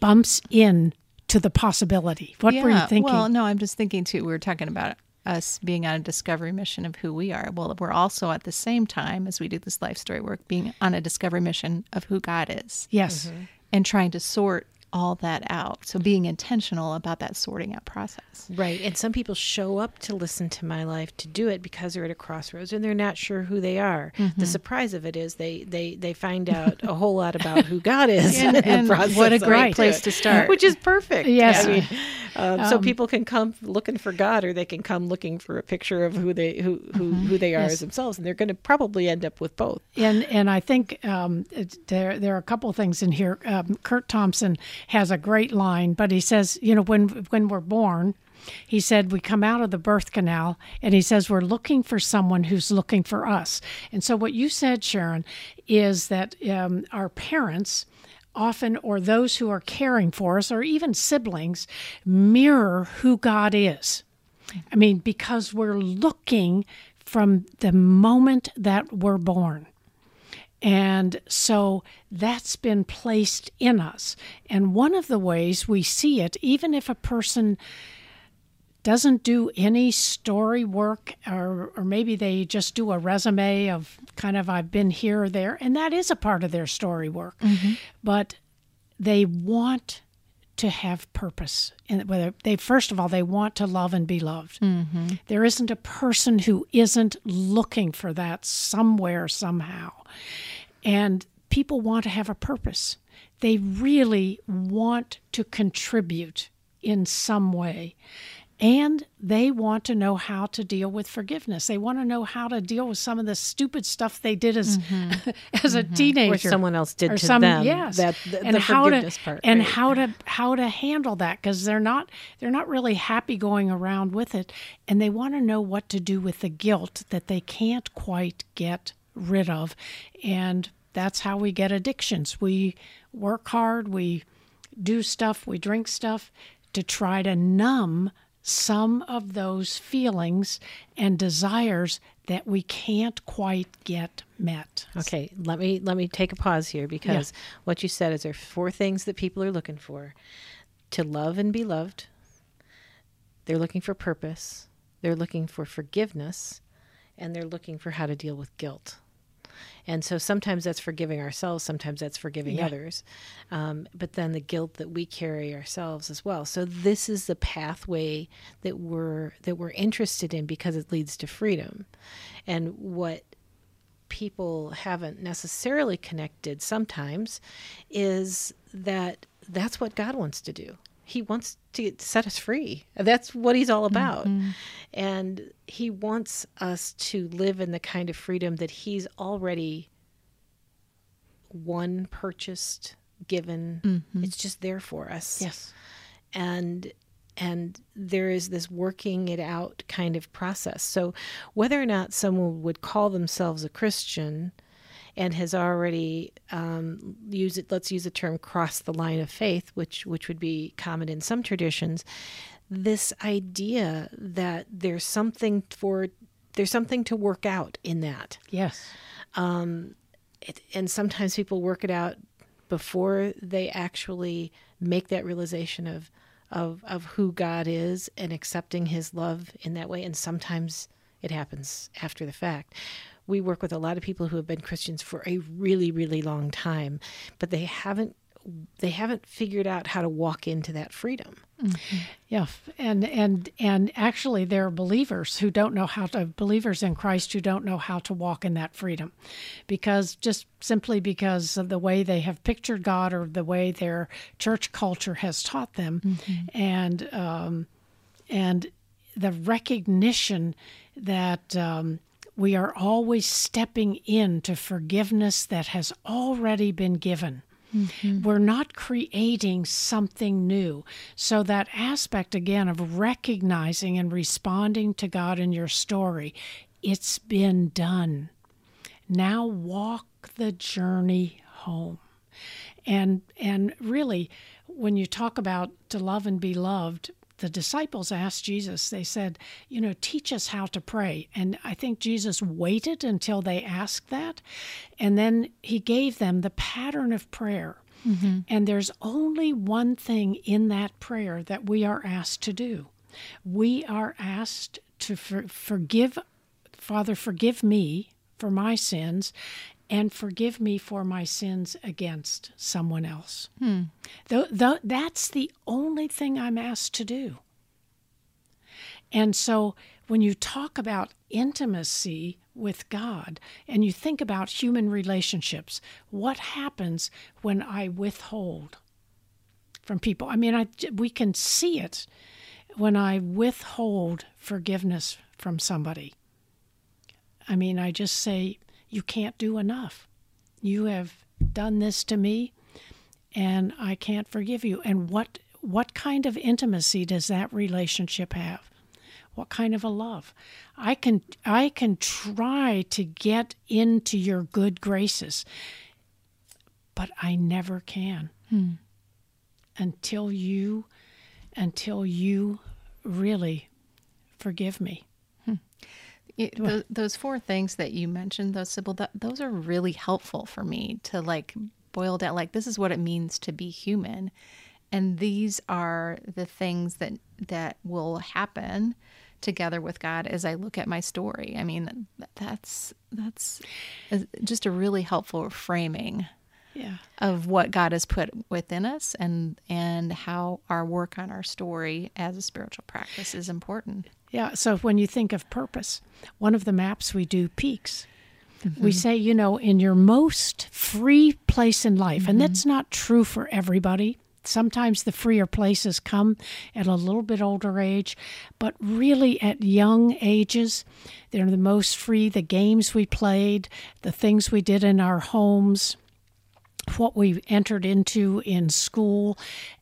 bumps 0.00 0.40
in 0.50 0.94
to 1.28 1.38
the 1.38 1.50
possibility. 1.50 2.34
What 2.40 2.54
yeah, 2.54 2.62
were 2.62 2.70
you 2.70 2.86
thinking? 2.86 3.04
Well, 3.12 3.28
no, 3.28 3.44
I'm 3.44 3.58
just 3.58 3.76
thinking 3.76 4.04
too. 4.04 4.24
We 4.24 4.32
were 4.32 4.38
talking 4.38 4.68
about 4.68 4.96
us 5.28 5.60
being 5.62 5.86
on 5.86 5.94
a 5.94 5.98
discovery 6.00 6.50
mission 6.50 6.84
of 6.84 6.96
who 6.96 7.12
we 7.12 7.32
are. 7.32 7.50
Well, 7.54 7.76
we're 7.78 7.92
also 7.92 8.30
at 8.30 8.44
the 8.44 8.52
same 8.52 8.86
time 8.86 9.26
as 9.28 9.38
we 9.38 9.46
do 9.46 9.58
this 9.58 9.80
life 9.80 9.98
story 9.98 10.20
work 10.20 10.46
being 10.48 10.74
on 10.80 10.94
a 10.94 11.00
discovery 11.00 11.40
mission 11.40 11.84
of 11.92 12.04
who 12.04 12.18
God 12.18 12.48
is. 12.50 12.88
Yes. 12.90 13.26
Mm-hmm. 13.26 13.42
And 13.70 13.86
trying 13.86 14.10
to 14.12 14.20
sort 14.20 14.66
all 14.92 15.16
that 15.16 15.42
out. 15.50 15.86
So 15.86 15.98
being 15.98 16.24
intentional 16.24 16.94
about 16.94 17.18
that 17.20 17.36
sorting 17.36 17.74
out 17.74 17.84
process. 17.84 18.48
Right. 18.54 18.80
And 18.80 18.96
some 18.96 19.12
people 19.12 19.34
show 19.34 19.78
up 19.78 19.98
to 20.00 20.16
listen 20.16 20.48
to 20.50 20.64
my 20.64 20.84
life 20.84 21.16
to 21.18 21.28
do 21.28 21.48
it 21.48 21.62
because 21.62 21.94
they're 21.94 22.04
at 22.04 22.10
a 22.10 22.14
crossroads 22.14 22.72
and 22.72 22.82
they're 22.84 22.94
not 22.94 23.16
sure 23.16 23.42
who 23.42 23.60
they 23.60 23.78
are. 23.78 24.12
Mm-hmm. 24.16 24.40
The 24.40 24.46
surprise 24.46 24.94
of 24.94 25.04
it 25.04 25.16
is 25.16 25.34
they 25.36 25.64
they 25.64 25.94
they 25.96 26.12
find 26.12 26.48
out 26.48 26.80
a 26.82 26.94
whole 26.94 27.14
lot 27.14 27.34
about 27.34 27.64
who 27.64 27.80
God 27.80 28.08
is. 28.10 28.38
And, 28.48 28.64
and 28.64 28.88
what 28.88 29.32
a 29.32 29.38
great 29.38 29.70
it, 29.70 29.74
place 29.74 30.00
to 30.02 30.12
start. 30.12 30.48
Which 30.48 30.62
is 30.62 30.76
perfect. 30.76 31.28
Yes. 31.28 31.66
I 31.66 31.68
mean, 31.68 31.86
um, 32.36 32.64
so 32.66 32.78
people 32.78 33.06
can 33.06 33.24
come 33.24 33.54
looking 33.62 33.98
for 33.98 34.12
God, 34.12 34.44
or 34.44 34.52
they 34.52 34.64
can 34.64 34.82
come 34.82 35.08
looking 35.08 35.38
for 35.38 35.58
a 35.58 35.62
picture 35.62 36.04
of 36.04 36.14
who 36.14 36.32
they 36.32 36.60
who 36.60 36.80
who, 36.96 37.12
who 37.12 37.36
they 37.36 37.54
are 37.54 37.62
Yes. 37.62 37.72
as 37.72 37.80
themselves, 37.80 38.16
and 38.16 38.26
they're 38.26 38.34
going 38.34 38.48
to 38.48 38.54
probably 38.54 39.08
end 39.08 39.24
up 39.24 39.40
with 39.40 39.56
both. 39.56 39.82
And 39.96 40.24
and 40.24 40.48
I 40.48 40.60
think 40.60 41.04
um, 41.04 41.44
there 41.88 42.18
there 42.18 42.34
are 42.34 42.38
a 42.38 42.42
couple 42.42 42.70
of 42.70 42.76
things 42.76 43.02
in 43.02 43.12
here. 43.12 43.38
Um, 43.44 43.76
Kurt 43.82 44.08
Thompson 44.08 44.56
has 44.86 45.10
a 45.10 45.18
great 45.18 45.52
line, 45.52 45.92
but 45.92 46.10
he 46.10 46.20
says, 46.20 46.58
you 46.62 46.74
know, 46.74 46.82
when 46.82 47.08
when 47.30 47.48
we're 47.48 47.60
born, 47.60 48.14
he 48.66 48.80
said 48.80 49.12
we 49.12 49.20
come 49.20 49.44
out 49.44 49.60
of 49.60 49.70
the 49.70 49.78
birth 49.78 50.12
canal, 50.12 50.58
and 50.80 50.94
he 50.94 51.02
says 51.02 51.28
we're 51.28 51.40
looking 51.40 51.82
for 51.82 51.98
someone 51.98 52.44
who's 52.44 52.70
looking 52.70 53.02
for 53.02 53.26
us. 53.26 53.60
And 53.92 54.02
so 54.02 54.16
what 54.16 54.32
you 54.32 54.48
said, 54.48 54.82
Sharon, 54.82 55.24
is 55.66 56.08
that 56.08 56.36
um, 56.48 56.84
our 56.92 57.08
parents. 57.08 57.86
Often, 58.34 58.76
or 58.84 59.00
those 59.00 59.38
who 59.38 59.50
are 59.50 59.58
caring 59.58 60.12
for 60.12 60.38
us, 60.38 60.52
or 60.52 60.62
even 60.62 60.94
siblings, 60.94 61.66
mirror 62.04 62.84
who 63.00 63.16
God 63.16 63.52
is. 63.52 64.04
I 64.70 64.76
mean, 64.76 64.98
because 64.98 65.52
we're 65.52 65.78
looking 65.78 66.64
from 67.04 67.46
the 67.58 67.72
moment 67.72 68.50
that 68.56 68.92
we're 68.92 69.18
born. 69.18 69.66
And 70.60 71.20
so 71.28 71.84
that's 72.10 72.56
been 72.56 72.84
placed 72.84 73.50
in 73.58 73.80
us. 73.80 74.16
And 74.50 74.74
one 74.74 74.94
of 74.94 75.06
the 75.06 75.18
ways 75.18 75.68
we 75.68 75.82
see 75.82 76.20
it, 76.20 76.36
even 76.42 76.74
if 76.74 76.88
a 76.88 76.94
person 76.94 77.56
doesn't 78.82 79.22
do 79.22 79.50
any 79.56 79.90
story 79.90 80.64
work, 80.64 81.14
or, 81.26 81.72
or 81.76 81.84
maybe 81.84 82.16
they 82.16 82.44
just 82.44 82.74
do 82.74 82.90
a 82.90 82.98
resume 82.98 83.70
of 83.70 83.98
kind 84.16 84.36
of, 84.36 84.48
I've 84.48 84.70
been 84.70 84.90
here 84.90 85.24
or 85.24 85.28
there, 85.28 85.58
and 85.60 85.76
that 85.76 85.92
is 85.92 86.10
a 86.10 86.16
part 86.16 86.42
of 86.42 86.52
their 86.52 86.66
story 86.66 87.08
work. 87.08 87.38
Mm-hmm. 87.40 87.74
But 88.02 88.36
they 88.98 89.24
want 89.24 90.02
to 90.56 90.68
have 90.70 91.10
purpose. 91.12 91.72
And 91.88 92.08
whether 92.08 92.34
they 92.42 92.56
first 92.56 92.90
of 92.90 92.98
all 92.98 93.08
they 93.08 93.22
want 93.22 93.54
to 93.56 93.66
love 93.66 93.94
and 93.94 94.06
be 94.06 94.18
loved. 94.18 94.60
Mm-hmm. 94.60 95.06
There 95.28 95.44
isn't 95.44 95.70
a 95.70 95.76
person 95.76 96.40
who 96.40 96.66
isn't 96.72 97.16
looking 97.24 97.92
for 97.92 98.12
that 98.12 98.44
somewhere 98.44 99.28
somehow 99.28 99.92
and 100.88 101.26
people 101.50 101.80
want 101.80 102.02
to 102.04 102.08
have 102.08 102.28
a 102.30 102.34
purpose 102.34 102.96
they 103.40 103.58
really 103.58 104.40
want 104.48 105.20
to 105.32 105.44
contribute 105.44 106.48
in 106.82 107.04
some 107.04 107.52
way 107.52 107.94
and 108.60 109.06
they 109.20 109.50
want 109.50 109.84
to 109.84 109.94
know 109.94 110.16
how 110.16 110.44
to 110.46 110.64
deal 110.64 110.90
with 110.90 111.06
forgiveness 111.06 111.66
they 111.66 111.78
want 111.78 111.98
to 111.98 112.04
know 112.04 112.24
how 112.24 112.48
to 112.48 112.60
deal 112.60 112.88
with 112.88 112.98
some 112.98 113.18
of 113.18 113.26
the 113.26 113.34
stupid 113.34 113.84
stuff 113.86 114.20
they 114.22 114.34
did 114.34 114.56
as 114.56 114.78
as 115.64 115.74
a 115.74 115.84
mm-hmm. 115.84 115.94
teenager 115.94 116.48
Or 116.48 116.50
someone 116.50 116.74
else 116.74 116.94
did 116.94 117.12
or 117.12 117.18
to 117.18 117.26
some- 117.26 117.42
them. 117.42 117.64
Yes, 117.64 117.96
That 117.96 118.16
the, 118.30 118.42
and 118.42 118.54
the 118.54 118.60
how 118.60 118.84
forgiveness 118.84 119.16
to 119.16 119.22
part. 119.22 119.40
and 119.44 119.60
right. 119.60 119.68
how 119.68 119.94
to 119.94 120.14
how 120.24 120.54
to 120.54 120.68
handle 120.68 121.16
that 121.16 121.40
because 121.40 121.64
they're 121.64 121.80
not 121.80 122.10
they're 122.40 122.50
not 122.50 122.68
really 122.68 122.94
happy 122.94 123.36
going 123.36 123.70
around 123.70 124.12
with 124.12 124.34
it, 124.34 124.52
and 124.88 125.00
they 125.00 125.10
want 125.10 125.34
to 125.34 125.40
know 125.40 125.60
what 125.60 125.88
to 125.90 126.00
do 126.00 126.20
with 126.20 126.40
the 126.40 126.48
guilt 126.48 127.04
that 127.10 127.26
they 127.28 127.40
can't 127.40 127.92
quite 127.94 128.44
get 128.54 128.92
rid 129.14 129.48
of, 129.50 129.74
and 130.24 130.70
that's 130.98 131.20
how 131.20 131.36
we 131.36 131.52
get 131.52 131.70
addictions. 131.70 132.40
We 132.40 132.74
work 133.12 133.46
hard, 133.48 133.86
we 133.86 134.24
do 134.82 135.02
stuff, 135.02 135.46
we 135.46 135.56
drink 135.56 135.86
stuff 135.86 136.32
to 136.72 136.82
try 136.82 137.22
to 137.22 137.36
numb 137.36 138.10
some 138.42 139.02
of 139.02 139.34
those 139.34 139.78
feelings 139.78 140.58
and 140.96 141.16
desires 141.16 142.00
that 142.26 142.48
we 142.48 142.62
can't 142.62 143.24
quite 143.26 143.68
get 143.84 144.24
met. 144.40 144.86
Okay, 144.96 145.30
let 145.38 145.60
me 145.60 145.78
let 145.78 145.96
me 145.96 146.08
take 146.08 146.32
a 146.32 146.36
pause 146.36 146.68
here 146.68 146.88
because 146.88 147.32
what 147.62 147.82
you 147.82 147.88
said 147.88 148.12
is 148.12 148.24
there 148.24 148.30
are 148.30 148.34
four 148.34 148.70
things 148.72 149.04
that 149.04 149.16
people 149.16 149.44
are 149.44 149.52
looking 149.52 149.76
for: 149.76 150.14
to 150.90 151.04
love 151.04 151.38
and 151.38 151.52
be 151.52 151.64
loved. 151.64 152.06
They're 153.44 153.58
looking 153.58 153.80
for 153.80 153.94
purpose. 153.94 154.66
They're 155.00 155.16
looking 155.16 155.46
for 155.46 155.64
forgiveness, 155.64 156.60
and 157.16 157.36
they're 157.36 157.44
looking 157.44 157.78
for 157.78 157.92
how 157.92 158.06
to 158.06 158.16
deal 158.16 158.34
with 158.34 158.56
guilt. 158.56 158.96
And 159.86 160.04
so 160.04 160.18
sometimes 160.18 160.64
that's 160.64 160.80
forgiving 160.80 161.20
ourselves, 161.20 161.64
sometimes 161.64 162.00
that's 162.00 162.16
forgiving 162.16 162.56
Yeah. 162.56 162.66
others, 162.66 163.02
um, 163.50 163.88
but 163.94 164.12
then 164.14 164.32
the 164.32 164.40
guilt 164.40 164.74
that 164.74 164.90
we 164.90 165.06
carry 165.06 165.54
ourselves 165.54 166.10
as 166.10 166.24
well. 166.24 166.44
So 166.44 166.64
this 166.64 167.08
is 167.08 167.26
the 167.26 167.36
pathway 167.36 168.28
that 168.62 168.78
we're 168.78 169.32
that 169.42 169.56
we're 169.56 169.70
interested 169.70 170.34
in 170.34 170.46
because 170.46 170.76
it 170.76 170.92
leads 170.92 171.16
to 171.18 171.26
freedom. 171.26 171.86
And 172.46 172.78
what 172.78 173.24
people 174.08 174.70
haven't 174.70 175.20
necessarily 175.22 175.96
connected 175.96 176.62
sometimes 176.62 177.40
is 177.90 178.54
that 178.72 179.26
that's 179.48 179.80
what 179.80 179.94
God 179.94 180.14
wants 180.14 180.40
to 180.42 180.52
do. 180.52 180.76
He 181.08 181.22
wants 181.22 181.56
to 181.72 181.92
set 181.98 182.26
us 182.26 182.36
free. 182.38 182.84
That's 182.94 183.34
what 183.34 183.56
he's 183.56 183.70
all 183.70 183.86
about. 183.86 184.26
Mm-hmm. 184.26 184.50
And 184.92 185.52
he 185.66 185.88
wants 185.88 186.46
us 186.60 186.92
to 186.94 187.28
live 187.28 187.60
in 187.60 187.70
the 187.72 187.80
kind 187.80 188.10
of 188.10 188.16
freedom 188.16 188.56
that 188.56 188.70
he's 188.70 189.06
already 189.18 189.88
won, 191.50 192.08
purchased, 192.10 192.94
given. 193.26 193.80
Mm-hmm. 193.84 194.24
It's 194.24 194.36
just 194.36 194.60
there 194.60 194.80
for 194.80 195.10
us 195.10 195.40
Yes. 195.40 195.72
and 196.34 196.92
and 197.40 197.80
there 197.94 198.30
is 198.30 198.48
this 198.50 198.68
working 198.70 199.28
it 199.28 199.38
out 199.40 199.84
kind 199.88 200.16
of 200.16 200.30
process. 200.32 200.82
So 200.82 201.14
whether 201.54 201.80
or 201.80 201.86
not 201.86 202.12
someone 202.12 202.62
would 202.62 202.80
call 202.80 203.10
themselves 203.10 203.62
a 203.64 203.68
Christian 203.68 204.50
and 205.18 205.34
has 205.34 205.52
already 205.52 206.32
um, 206.52 207.16
use 207.28 207.58
it, 207.58 207.70
let's 207.72 207.90
use 207.90 208.04
the 208.04 208.10
term 208.10 208.38
cross 208.38 208.78
the 208.78 208.94
line 208.94 209.18
of 209.18 209.28
faith, 209.28 209.70
which 209.74 210.06
which 210.06 210.28
would 210.28 210.38
be 210.38 210.72
common 210.78 211.08
in 211.08 211.20
some 211.20 211.42
traditions. 211.42 212.04
This 212.70 213.12
idea 213.24 214.08
that 214.16 214.66
there's 214.70 215.04
something 215.04 215.64
for 215.70 216.06
there's 216.54 216.70
something 216.70 217.02
to 217.04 217.16
work 217.16 217.44
out 217.44 217.78
in 217.82 218.00
that 218.00 218.38
Yes. 218.50 218.86
it, 220.40 220.60
and 220.72 220.90
sometimes 220.90 221.34
people 221.34 221.60
work 221.60 221.82
it 221.84 221.90
out 221.90 222.14
before 222.68 223.32
they 223.42 223.68
actually 223.70 224.52
make 224.80 225.08
that 225.08 225.24
realization 225.24 225.86
of 225.88 226.10
of 226.50 226.82
of 226.84 227.04
who 227.04 227.32
God 227.32 227.66
is 227.66 228.08
and 228.16 228.32
accepting 228.32 228.86
his 228.86 229.12
love 229.12 229.50
in 229.62 229.74
that 229.74 229.88
way 229.88 230.04
and 230.04 230.16
sometimes 230.16 230.88
it 231.22 231.32
happens 231.32 231.90
after 232.00 232.24
the 232.24 232.32
fact. 232.32 232.74
We 233.28 233.40
work 233.40 233.62
with 233.62 233.72
a 233.72 233.78
lot 233.78 233.96
of 233.96 234.02
people 234.02 234.26
who 234.26 234.36
have 234.36 234.46
been 234.46 234.60
Christians 234.60 235.02
for 235.02 235.22
a 235.26 235.38
really 235.38 235.92
really 235.92 236.22
long 236.22 236.50
time 236.50 236.98
but 237.38 237.50
they 237.50 237.64
haven't 237.64 238.16
they 238.78 238.90
haven't 238.90 239.26
figured 239.26 239.66
out 239.66 239.88
how 239.88 240.02
to 240.02 240.08
walk 240.08 240.46
into 240.48 240.72
that 240.72 240.92
freedom. 240.92 241.36
Yeah, 242.28 242.46
and 242.78 243.04
and 243.04 243.48
and 243.58 243.90
actually, 243.96 244.44
there 244.44 244.66
are 244.66 244.70
believers 244.70 245.38
who 245.38 245.50
don't 245.50 245.74
know 245.74 245.86
how 245.86 246.06
to 246.06 246.26
believers 246.26 246.82
in 246.84 246.94
Christ 246.94 247.32
who 247.32 247.40
don't 247.40 247.64
know 247.64 247.78
how 247.78 247.98
to 248.00 248.14
walk 248.14 248.44
in 248.44 248.54
that 248.54 248.74
freedom, 248.74 249.12
because 249.66 250.14
just 250.14 250.46
simply 250.60 251.00
because 251.00 251.56
of 251.56 251.68
the 251.68 251.78
way 251.80 252.04
they 252.04 252.20
have 252.20 252.44
pictured 252.44 252.84
God 252.84 253.12
or 253.12 253.26
the 253.26 253.44
way 253.44 253.72
their 253.72 254.08
church 254.38 254.70
culture 254.70 255.14
has 255.14 255.42
taught 255.42 255.74
them, 255.74 256.18
and 256.54 257.08
um, 257.12 257.66
and 258.30 258.68
the 259.16 259.32
recognition 259.32 260.54
that 260.96 261.56
um, 261.56 261.98
we 262.38 262.54
are 262.54 262.72
always 262.76 263.26
stepping 263.26 263.96
into 264.06 264.54
forgiveness 264.54 265.44
that 265.44 265.66
has 265.66 265.92
already 266.06 266.70
been 266.70 266.94
given. 266.94 267.42
Mm-hmm. 267.74 268.22
We're 268.22 268.38
not 268.38 268.76
creating 268.76 269.64
something 269.64 270.46
new. 270.46 270.84
So, 271.16 271.42
that 271.42 271.68
aspect 271.74 272.36
again 272.36 272.68
of 272.68 272.98
recognizing 272.98 273.98
and 273.98 274.12
responding 274.12 274.94
to 274.94 275.08
God 275.08 275.40
in 275.40 275.52
your 275.52 275.68
story, 275.68 276.32
it's 276.80 277.18
been 277.18 277.70
done. 277.70 278.30
Now 279.08 279.44
walk 279.44 280.06
the 280.36 280.52
journey 280.52 281.42
home. 281.46 281.98
And 282.86 283.22
and 283.36 283.74
really 283.80 284.30
when 284.66 284.96
you 284.96 285.06
talk 285.06 285.38
about 285.38 285.72
to 285.88 285.98
love 285.98 286.26
and 286.26 286.40
be 286.40 286.54
loved, 286.54 287.10
the 287.38 287.48
disciples 287.48 288.12
asked 288.12 288.44
Jesus, 288.44 288.90
they 288.90 289.04
said, 289.04 289.38
you 289.68 289.80
know, 289.80 289.94
teach 290.00 290.32
us 290.32 290.48
how 290.48 290.66
to 290.66 290.80
pray. 290.80 291.28
And 291.34 291.58
I 291.64 291.74
think 291.74 291.98
Jesus 291.98 292.42
waited 292.42 293.04
until 293.04 293.42
they 293.42 293.62
asked 293.62 294.10
that. 294.10 294.42
And 294.98 295.16
then 295.16 295.50
he 295.62 295.78
gave 295.78 296.18
them 296.18 296.40
the 296.40 296.50
pattern 296.50 297.12
of 297.12 297.30
prayer. 297.30 297.76
Mm-hmm. 298.06 298.40
And 298.48 298.66
there's 298.66 298.90
only 299.02 299.52
one 299.52 299.96
thing 299.96 300.36
in 300.36 300.68
that 300.68 300.98
prayer 301.00 301.42
that 301.44 301.68
we 301.68 301.84
are 301.84 302.02
asked 302.04 302.42
to 302.42 302.52
do. 302.52 302.88
We 303.44 303.84
are 303.86 304.14
asked 304.18 304.78
to 305.00 305.16
for, 305.16 305.48
forgive, 305.48 306.18
Father, 306.72 307.14
forgive 307.14 307.62
me 307.62 308.10
for 308.38 308.50
my 308.50 308.74
sins 308.74 309.32
and 309.90 310.12
forgive 310.12 310.60
me 310.60 310.78
for 310.78 311.04
my 311.04 311.24
sins 311.24 311.76
against 311.82 312.52
someone 312.56 313.04
else. 313.06 313.48
Hmm. 313.58 313.84
Th- 314.28 314.48
th- 314.48 314.80
that's 314.84 315.28
the 315.28 315.50
only 315.66 316.08
thing 316.08 316.38
I'm 316.38 316.58
asked 316.58 316.94
to 316.94 317.04
do. 317.04 317.38
And 319.10 319.34
so 319.34 319.74
when 320.06 320.20
you 320.20 320.34
talk 320.34 320.78
about 320.78 321.14
intimacy 321.30 322.38
with 322.54 322.88
God 322.88 323.40
and 323.66 323.84
you 323.84 323.92
think 323.92 324.20
about 324.20 324.62
human 324.62 324.90
relationships, 324.90 325.80
what 326.10 326.38
happens 326.38 327.10
when 327.42 327.62
I 327.62 327.88
withhold 327.88 328.76
from 329.82 329.98
people? 329.98 330.28
I 330.28 330.36
mean, 330.36 330.54
I, 330.54 330.66
we 330.94 331.08
can 331.08 331.32
see 331.34 331.80
it 331.80 332.06
when 332.76 332.96
I 332.96 333.18
withhold 333.18 334.26
forgiveness 334.36 335.18
from 335.36 335.58
somebody. 335.58 336.14
I 337.48 337.56
mean, 337.56 337.78
I 337.78 337.90
just 337.90 338.14
say, 338.16 338.58
you 338.90 339.02
can't 339.02 339.36
do 339.38 339.58
enough. 339.58 340.08
You 340.60 340.86
have 340.86 341.24
done 341.52 341.78
this 341.78 342.04
to 342.04 342.16
me 342.16 342.52
and 343.34 343.72
I 343.78 343.94
can't 343.94 344.28
forgive 344.28 344.64
you. 344.64 344.80
And 344.84 345.10
what 345.10 345.38
what 345.60 345.92
kind 345.94 346.24
of 346.24 346.36
intimacy 346.36 347.04
does 347.04 347.26
that 347.26 347.52
relationship 347.52 348.32
have? 348.32 348.70
What 349.34 349.48
kind 349.48 349.74
of 349.74 349.84
a 349.84 349.88
love? 349.88 350.34
I 350.76 350.94
can 350.94 351.22
I 351.44 351.68
can 351.68 351.96
try 351.96 352.84
to 352.90 353.04
get 353.04 353.54
into 353.68 354.16
your 354.18 354.42
good 354.44 354.80
graces, 354.80 355.44
but 356.94 357.10
I 357.22 357.36
never 357.36 357.80
can. 357.80 358.30
Hmm. 358.50 358.72
Until 359.76 360.32
you 360.32 360.86
until 361.56 362.06
you 362.06 362.60
really 363.04 363.68
forgive 364.38 364.80
me. 364.80 365.04
It, 366.38 366.54
those, 366.56 366.84
those, 366.88 367.16
four 367.16 367.38
things 367.38 367.74
that 367.74 367.92
you 367.92 368.08
mentioned, 368.08 368.54
those 368.54 368.70
Sybil, 368.70 368.94
that, 368.94 369.10
those 369.14 369.40
are 369.40 369.50
really 369.50 369.92
helpful 369.92 370.46
for 370.46 370.62
me 370.62 371.00
to 371.02 371.20
like 371.20 371.52
boil 371.92 372.16
down. 372.16 372.34
Like 372.34 372.52
this 372.52 372.66
is 372.66 372.78
what 372.78 372.92
it 372.92 372.98
means 372.98 373.38
to 373.40 373.52
be 373.52 373.68
human, 373.70 374.30
and 374.92 375.18
these 375.18 375.60
are 375.68 376.18
the 376.32 376.46
things 376.46 376.96
that 376.96 377.14
that 377.48 377.76
will 377.84 378.18
happen 378.18 378.94
together 379.40 379.80
with 379.80 380.00
God 380.00 380.26
as 380.26 380.44
I 380.44 380.54
look 380.54 380.78
at 380.78 380.88
my 380.88 381.00
story. 381.00 381.56
I 381.58 381.64
mean, 381.64 382.06
that's 382.36 382.94
that's 383.12 383.60
just 384.44 384.64
a 384.64 384.70
really 384.70 385.02
helpful 385.02 385.50
framing 385.50 386.26
yeah. 386.74 386.96
of 387.18 387.46
what 387.46 387.70
God 387.70 387.92
has 387.92 388.04
put 388.04 388.30
within 388.48 388.86
us 388.86 389.14
and 389.18 389.60
and 389.68 390.12
how 390.12 390.60
our 390.68 390.84
work 390.84 391.18
on 391.18 391.30
our 391.30 391.42
story 391.42 392.12
as 392.16 392.36
a 392.36 392.42
spiritual 392.42 392.84
practice 392.86 393.34
is 393.34 393.48
important. 393.48 394.08
Yeah. 394.30 394.54
So 394.54 394.76
when 394.78 394.98
you 394.98 395.06
think 395.06 395.32
of 395.32 395.48
purpose, 395.50 396.00
one 396.38 396.54
of 396.54 396.64
the 396.64 396.72
maps 396.72 397.14
we 397.14 397.24
do 397.24 397.48
peaks. 397.48 398.06
Mm-hmm. 398.64 398.84
We 398.84 398.92
say, 398.92 399.14
you 399.14 399.34
know, 399.34 399.56
in 399.56 399.78
your 399.78 399.94
most 399.94 400.68
free 400.72 401.34
place 401.46 401.84
in 401.84 401.96
life, 401.96 402.22
mm-hmm. 402.22 402.30
and 402.30 402.40
that's 402.40 402.66
not 402.66 402.90
true 402.90 403.22
for 403.22 403.48
everybody. 403.52 404.18
Sometimes 404.42 405.02
the 405.02 405.12
freer 405.12 405.46
places 405.46 406.00
come 406.00 406.36
at 406.74 406.86
a 406.86 406.94
little 406.94 407.22
bit 407.22 407.42
older 407.42 407.78
age, 407.78 408.16
but 408.58 408.74
really 408.80 409.40
at 409.42 409.62
young 409.62 410.16
ages, 410.20 410.84
they're 411.30 411.50
the 411.50 411.56
most 411.56 411.96
free. 411.96 412.28
The 412.28 412.42
games 412.42 412.94
we 412.94 413.04
played, 413.04 413.68
the 414.02 414.12
things 414.12 414.50
we 414.50 414.62
did 414.62 414.82
in 414.82 415.00
our 415.00 415.18
homes, 415.18 415.96
what 416.96 417.14
we 417.14 417.42
entered 417.48 417.84
into 417.84 418.42
in 418.46 418.70
school, 418.70 419.38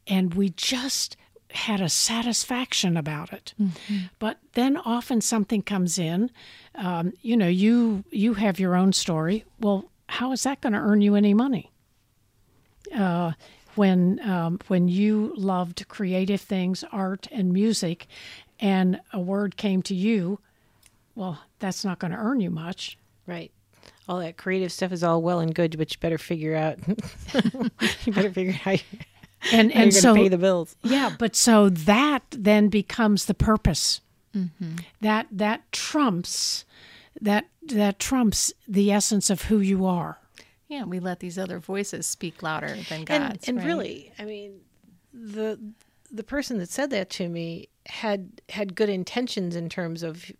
and 0.06 0.34
we 0.34 0.50
just 0.50 1.16
had 1.56 1.80
a 1.80 1.88
satisfaction 1.88 2.96
about 2.96 3.32
it. 3.32 3.54
Mm-hmm. 3.60 3.96
But 4.18 4.38
then 4.52 4.76
often 4.76 5.20
something 5.20 5.62
comes 5.62 5.98
in. 5.98 6.30
Um, 6.74 7.12
you 7.22 7.36
know, 7.36 7.48
you 7.48 8.04
you 8.10 8.34
have 8.34 8.60
your 8.60 8.74
own 8.74 8.92
story. 8.92 9.44
Well, 9.60 9.90
how 10.08 10.32
is 10.32 10.42
that 10.44 10.60
going 10.60 10.72
to 10.72 10.78
earn 10.78 11.00
you 11.00 11.14
any 11.14 11.34
money? 11.34 11.72
Uh, 12.94 13.32
when 13.74 14.20
um, 14.28 14.60
when 14.68 14.88
you 14.88 15.34
loved 15.36 15.86
creative 15.88 16.40
things, 16.40 16.84
art 16.92 17.26
and 17.30 17.52
music, 17.52 18.06
and 18.60 19.00
a 19.12 19.20
word 19.20 19.56
came 19.56 19.82
to 19.82 19.94
you, 19.94 20.38
well, 21.14 21.40
that's 21.58 21.84
not 21.84 21.98
going 21.98 22.12
to 22.12 22.18
earn 22.18 22.40
you 22.40 22.50
much. 22.50 22.96
Right 23.26 23.50
all 24.08 24.20
that 24.20 24.36
creative 24.36 24.70
stuff 24.70 24.92
is 24.92 25.02
all 25.02 25.20
well 25.20 25.40
and 25.40 25.54
good, 25.54 25.76
but 25.76 25.92
you 25.92 25.98
better 26.00 26.18
figure 26.18 26.54
out. 26.54 26.78
you 28.06 28.12
better 28.12 28.32
figure 28.32 28.52
out 28.52 28.60
how, 28.60 28.70
you, 28.72 28.80
and 29.52 29.72
how 29.72 29.82
and 29.82 29.92
you're 29.92 30.00
so 30.00 30.14
pay 30.14 30.28
the 30.28 30.38
bills. 30.38 30.76
Yeah, 30.82 31.14
but 31.18 31.36
so 31.36 31.68
that 31.68 32.22
then 32.30 32.68
becomes 32.68 33.26
the 33.26 33.34
purpose. 33.34 34.00
Mm-hmm. 34.34 34.76
That 35.00 35.26
that 35.30 35.70
trumps 35.72 36.64
that 37.20 37.46
that 37.68 37.98
trumps 37.98 38.52
the 38.68 38.92
essence 38.92 39.30
of 39.30 39.42
who 39.42 39.60
you 39.60 39.86
are. 39.86 40.18
Yeah, 40.68 40.84
we 40.84 40.98
let 40.98 41.20
these 41.20 41.38
other 41.38 41.58
voices 41.58 42.06
speak 42.06 42.42
louder 42.42 42.76
than 42.88 43.04
God's. 43.04 43.48
And, 43.48 43.48
and 43.48 43.58
right? 43.58 43.66
really, 43.66 44.12
I 44.18 44.24
mean, 44.24 44.60
the 45.12 45.58
the 46.10 46.24
person 46.24 46.58
that 46.58 46.70
said 46.70 46.90
that 46.90 47.10
to 47.10 47.28
me 47.28 47.68
had 47.86 48.40
had 48.48 48.74
good 48.74 48.88
intentions 48.88 49.56
in 49.56 49.68
terms 49.68 50.02
of 50.02 50.30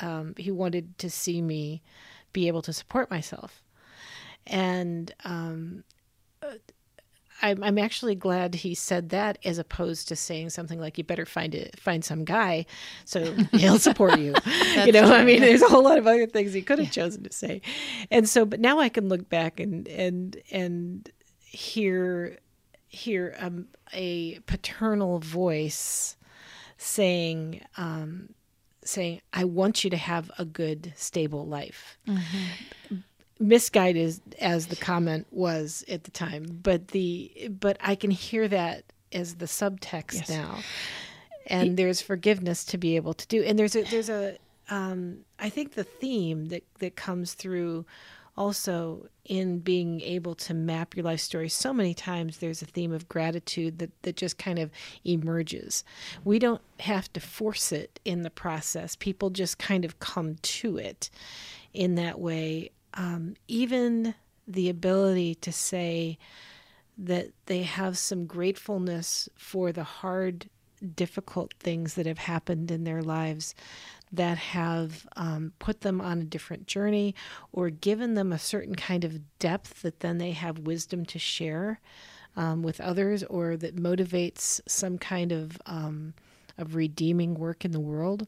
um, 0.00 0.34
he 0.36 0.50
wanted 0.50 0.98
to 0.98 1.10
see 1.10 1.40
me 1.42 1.82
be 2.32 2.48
able 2.48 2.62
to 2.62 2.72
support 2.72 3.10
myself. 3.10 3.62
And 4.46 5.12
um, 5.24 5.84
I'm, 7.42 7.62
I'm 7.62 7.78
actually 7.78 8.14
glad 8.14 8.54
he 8.56 8.74
said 8.74 9.10
that 9.10 9.38
as 9.44 9.58
opposed 9.58 10.08
to 10.08 10.16
saying 10.16 10.50
something 10.50 10.80
like 10.80 10.98
you 10.98 11.04
better 11.04 11.26
find 11.26 11.54
it 11.54 11.78
find 11.78 12.04
some 12.04 12.24
guy 12.24 12.66
so 13.04 13.32
he'll 13.52 13.78
support 13.78 14.18
you 14.18 14.34
you 14.84 14.92
know 14.92 15.06
true. 15.06 15.14
i 15.14 15.24
mean 15.24 15.40
there's 15.40 15.62
a 15.62 15.68
whole 15.68 15.84
lot 15.84 15.98
of 15.98 16.06
other 16.06 16.26
things 16.26 16.52
he 16.52 16.62
could 16.62 16.78
have 16.78 16.90
chosen 16.90 17.22
to 17.22 17.32
say 17.32 17.60
and 18.10 18.28
so 18.28 18.44
but 18.44 18.60
now 18.60 18.78
i 18.78 18.88
can 18.88 19.08
look 19.08 19.28
back 19.28 19.60
and 19.60 19.88
and 19.88 20.36
and 20.50 21.10
hear 21.44 22.38
hear 22.88 23.34
um, 23.38 23.66
a 23.92 24.38
paternal 24.46 25.18
voice 25.18 26.16
saying 26.78 27.60
um, 27.76 28.30
saying, 28.88 29.20
I 29.32 29.44
want 29.44 29.84
you 29.84 29.90
to 29.90 29.96
have 29.96 30.30
a 30.38 30.44
good, 30.44 30.92
stable 30.96 31.46
life. 31.46 31.98
Mm-hmm. 32.06 32.96
Misguided 33.38 34.20
as 34.40 34.68
the 34.68 34.76
comment 34.76 35.26
was 35.30 35.84
at 35.88 36.04
the 36.04 36.10
time, 36.10 36.60
but 36.62 36.88
the 36.88 37.50
but 37.60 37.76
I 37.80 37.94
can 37.94 38.10
hear 38.10 38.48
that 38.48 38.84
as 39.12 39.36
the 39.36 39.46
subtext 39.46 40.14
yes. 40.14 40.30
now. 40.30 40.58
And 41.48 41.76
there's 41.76 42.00
forgiveness 42.00 42.64
to 42.64 42.78
be 42.78 42.96
able 42.96 43.14
to 43.14 43.26
do. 43.28 43.42
And 43.42 43.58
there's 43.58 43.76
a 43.76 43.82
there's 43.82 44.08
a 44.08 44.36
um, 44.68 45.18
I 45.38 45.48
think 45.48 45.74
the 45.74 45.84
theme 45.84 46.46
that 46.46 46.64
that 46.78 46.96
comes 46.96 47.34
through 47.34 47.86
also 48.36 49.08
in 49.24 49.58
being 49.58 50.00
able 50.02 50.34
to 50.34 50.54
map 50.54 50.94
your 50.94 51.04
life 51.04 51.20
story 51.20 51.48
so 51.48 51.72
many 51.72 51.94
times 51.94 52.38
there's 52.38 52.62
a 52.62 52.66
theme 52.66 52.92
of 52.92 53.08
gratitude 53.08 53.78
that, 53.78 53.90
that 54.02 54.16
just 54.16 54.36
kind 54.36 54.58
of 54.58 54.70
emerges 55.04 55.82
we 56.24 56.38
don't 56.38 56.60
have 56.80 57.10
to 57.12 57.18
force 57.18 57.72
it 57.72 57.98
in 58.04 58.22
the 58.22 58.30
process 58.30 58.94
people 58.94 59.30
just 59.30 59.58
kind 59.58 59.84
of 59.84 59.98
come 60.00 60.36
to 60.42 60.76
it 60.76 61.08
in 61.72 61.94
that 61.94 62.20
way 62.20 62.70
um, 62.96 63.34
even 63.48 64.14
the 64.48 64.68
ability 64.68 65.34
to 65.36 65.52
say 65.52 66.18
that 66.98 67.30
they 67.46 67.62
have 67.62 67.98
some 67.98 68.26
gratefulness 68.26 69.28
for 69.36 69.72
the 69.72 69.84
hard 69.84 70.48
difficult 70.94 71.54
things 71.58 71.94
that 71.94 72.06
have 72.06 72.18
happened 72.18 72.70
in 72.70 72.84
their 72.84 73.02
lives 73.02 73.54
that 74.12 74.38
have 74.38 75.06
um, 75.16 75.52
put 75.58 75.80
them 75.80 76.00
on 76.00 76.20
a 76.20 76.24
different 76.24 76.66
journey 76.66 77.14
or 77.52 77.70
given 77.70 78.14
them 78.14 78.32
a 78.32 78.38
certain 78.38 78.74
kind 78.74 79.04
of 79.04 79.20
depth 79.38 79.82
that 79.82 80.00
then 80.00 80.18
they 80.18 80.32
have 80.32 80.60
wisdom 80.60 81.04
to 81.04 81.18
share 81.18 81.80
um, 82.36 82.62
with 82.62 82.80
others 82.80 83.22
or 83.24 83.56
that 83.56 83.76
motivates 83.76 84.60
some 84.66 84.98
kind 84.98 85.32
of 85.32 85.58
um, 85.66 86.14
of 86.58 86.74
redeeming 86.74 87.34
work 87.34 87.64
in 87.64 87.72
the 87.72 87.80
world. 87.80 88.26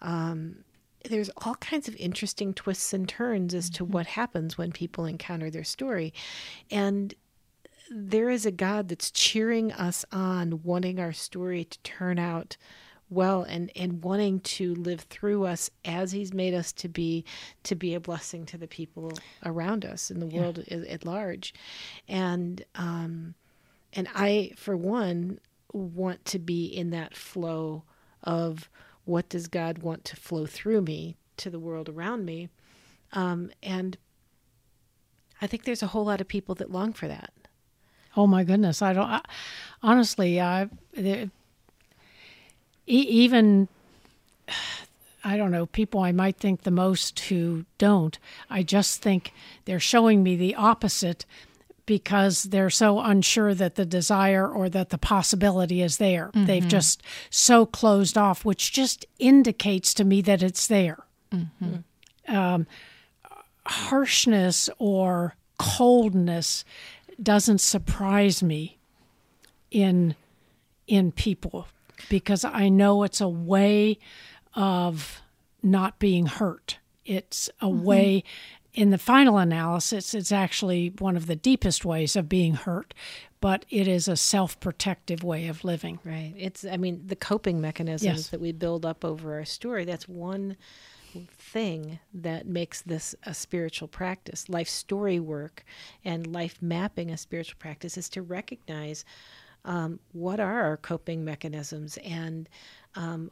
Um, 0.00 0.64
there's 1.04 1.30
all 1.38 1.54
kinds 1.56 1.88
of 1.88 1.96
interesting 1.96 2.54
twists 2.54 2.92
and 2.92 3.08
turns 3.08 3.54
as 3.54 3.70
to 3.70 3.84
mm-hmm. 3.84 3.92
what 3.92 4.06
happens 4.06 4.58
when 4.58 4.72
people 4.72 5.04
encounter 5.04 5.50
their 5.50 5.64
story. 5.64 6.12
And 6.70 7.14
there 7.90 8.30
is 8.30 8.46
a 8.46 8.50
God 8.50 8.88
that's 8.88 9.10
cheering 9.10 9.72
us 9.72 10.04
on, 10.10 10.62
wanting 10.62 10.98
our 10.98 11.12
story 11.12 11.64
to 11.64 11.78
turn 11.80 12.18
out 12.18 12.56
well 13.10 13.42
and 13.42 13.70
and 13.76 14.02
wanting 14.02 14.40
to 14.40 14.74
live 14.74 15.02
through 15.02 15.44
us 15.44 15.70
as 15.84 16.12
he's 16.12 16.32
made 16.32 16.54
us 16.54 16.72
to 16.72 16.88
be 16.88 17.24
to 17.62 17.74
be 17.74 17.94
a 17.94 18.00
blessing 18.00 18.46
to 18.46 18.56
the 18.56 18.66
people 18.66 19.12
around 19.44 19.84
us 19.84 20.10
in 20.10 20.20
the 20.20 20.26
yeah. 20.26 20.40
world 20.40 20.58
at, 20.58 20.84
at, 20.84 21.04
large 21.04 21.52
and 22.08 22.64
um 22.74 23.34
and 23.92 24.08
i 24.14 24.50
for 24.56 24.74
one 24.74 25.38
want 25.72 26.24
to 26.24 26.38
be 26.38 26.64
in 26.64 26.90
that 26.90 27.14
flow 27.14 27.82
of 28.22 28.70
what 29.04 29.28
does 29.28 29.46
god 29.46 29.78
want 29.78 30.04
to 30.04 30.16
flow 30.16 30.46
through 30.46 30.80
me 30.80 31.16
to 31.36 31.50
the 31.50 31.58
world 31.58 31.88
around 31.88 32.24
me 32.24 32.48
um 33.12 33.50
and 33.62 33.96
i 35.40 35.46
think 35.46 35.64
there's 35.64 35.82
a 35.82 35.88
whole 35.88 36.04
lot 36.04 36.20
of 36.20 36.28
people 36.28 36.54
that 36.54 36.70
long 36.70 36.92
for 36.92 37.08
that 37.08 37.32
oh 38.16 38.26
my 38.26 38.44
goodness 38.44 38.82
i 38.82 38.92
don't 38.92 39.08
I, 39.08 39.20
honestly 39.82 40.40
i 40.40 40.68
even 42.86 43.68
I 45.26 45.38
don't 45.38 45.50
know, 45.50 45.64
people 45.64 46.00
I 46.00 46.12
might 46.12 46.36
think 46.36 46.62
the 46.62 46.70
most 46.70 47.18
who 47.18 47.64
don't. 47.78 48.18
I 48.50 48.62
just 48.62 49.00
think 49.00 49.32
they're 49.64 49.80
showing 49.80 50.22
me 50.22 50.36
the 50.36 50.54
opposite 50.54 51.24
because 51.86 52.44
they're 52.44 52.70
so 52.70 53.00
unsure 53.00 53.54
that 53.54 53.74
the 53.74 53.84
desire 53.84 54.48
or 54.48 54.68
that 54.68 54.90
the 54.90 54.98
possibility 54.98 55.82
is 55.82 55.98
there. 55.98 56.28
Mm-hmm. 56.28 56.46
They've 56.46 56.68
just 56.68 57.02
so 57.30 57.66
closed 57.66 58.16
off, 58.16 58.44
which 58.44 58.72
just 58.72 59.04
indicates 59.18 59.92
to 59.94 60.04
me 60.04 60.22
that 60.22 60.42
it's 60.42 60.66
there. 60.66 61.04
Mm-hmm. 61.32 62.34
Um, 62.34 62.66
harshness 63.66 64.70
or 64.78 65.36
coldness 65.58 66.64
doesn't 67.22 67.60
surprise 67.60 68.42
me 68.42 68.78
in 69.70 70.14
in 70.86 71.12
people 71.12 71.66
because 72.08 72.44
I 72.44 72.68
know 72.68 73.02
it's 73.02 73.20
a 73.20 73.28
way 73.28 73.98
of 74.54 75.22
not 75.62 75.98
being 75.98 76.26
hurt. 76.26 76.78
It's 77.04 77.48
a 77.60 77.66
mm-hmm. 77.66 77.84
way 77.84 78.24
in 78.74 78.90
the 78.90 78.98
final 78.98 79.38
analysis, 79.38 80.14
it's 80.14 80.32
actually 80.32 80.92
one 80.98 81.16
of 81.16 81.26
the 81.26 81.36
deepest 81.36 81.84
ways 81.84 82.16
of 82.16 82.28
being 82.28 82.54
hurt, 82.54 82.92
but 83.40 83.64
it 83.70 83.86
is 83.86 84.08
a 84.08 84.16
self 84.16 84.58
protective 84.58 85.22
way 85.22 85.46
of 85.46 85.64
living. 85.64 86.00
Right. 86.04 86.34
It's, 86.36 86.64
I 86.64 86.76
mean, 86.76 87.02
the 87.06 87.16
coping 87.16 87.60
mechanisms 87.60 88.04
yes. 88.04 88.28
that 88.28 88.40
we 88.40 88.52
build 88.52 88.84
up 88.84 89.04
over 89.04 89.34
our 89.34 89.44
story, 89.44 89.84
that's 89.84 90.08
one 90.08 90.56
thing 91.38 92.00
that 92.12 92.46
makes 92.46 92.82
this 92.82 93.14
a 93.22 93.32
spiritual 93.32 93.86
practice. 93.86 94.48
Life 94.48 94.68
story 94.68 95.20
work 95.20 95.64
and 96.04 96.26
life 96.26 96.58
mapping 96.60 97.10
a 97.10 97.16
spiritual 97.16 97.56
practice 97.60 97.96
is 97.96 98.08
to 98.10 98.22
recognize 98.22 99.04
um, 99.64 100.00
what 100.12 100.40
are 100.40 100.62
our 100.62 100.76
coping 100.76 101.24
mechanisms 101.24 101.96
and 101.98 102.48
um, 102.96 103.30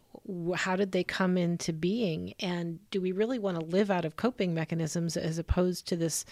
how 0.55 0.77
did 0.77 0.93
they 0.93 1.05
come 1.05 1.37
into 1.37 1.73
being? 1.73 2.35
And 2.41 2.79
do 2.91 3.01
we 3.01 3.13
really 3.13 3.39
want 3.39 3.59
to 3.59 3.67
live 3.67 3.91
out 3.91 4.05
of 4.05 4.17
coping 4.17 4.55
mechanisms 4.55 5.17
as 5.17 5.39
opposed 5.39 5.87
to 5.89 5.97
this 5.97 6.25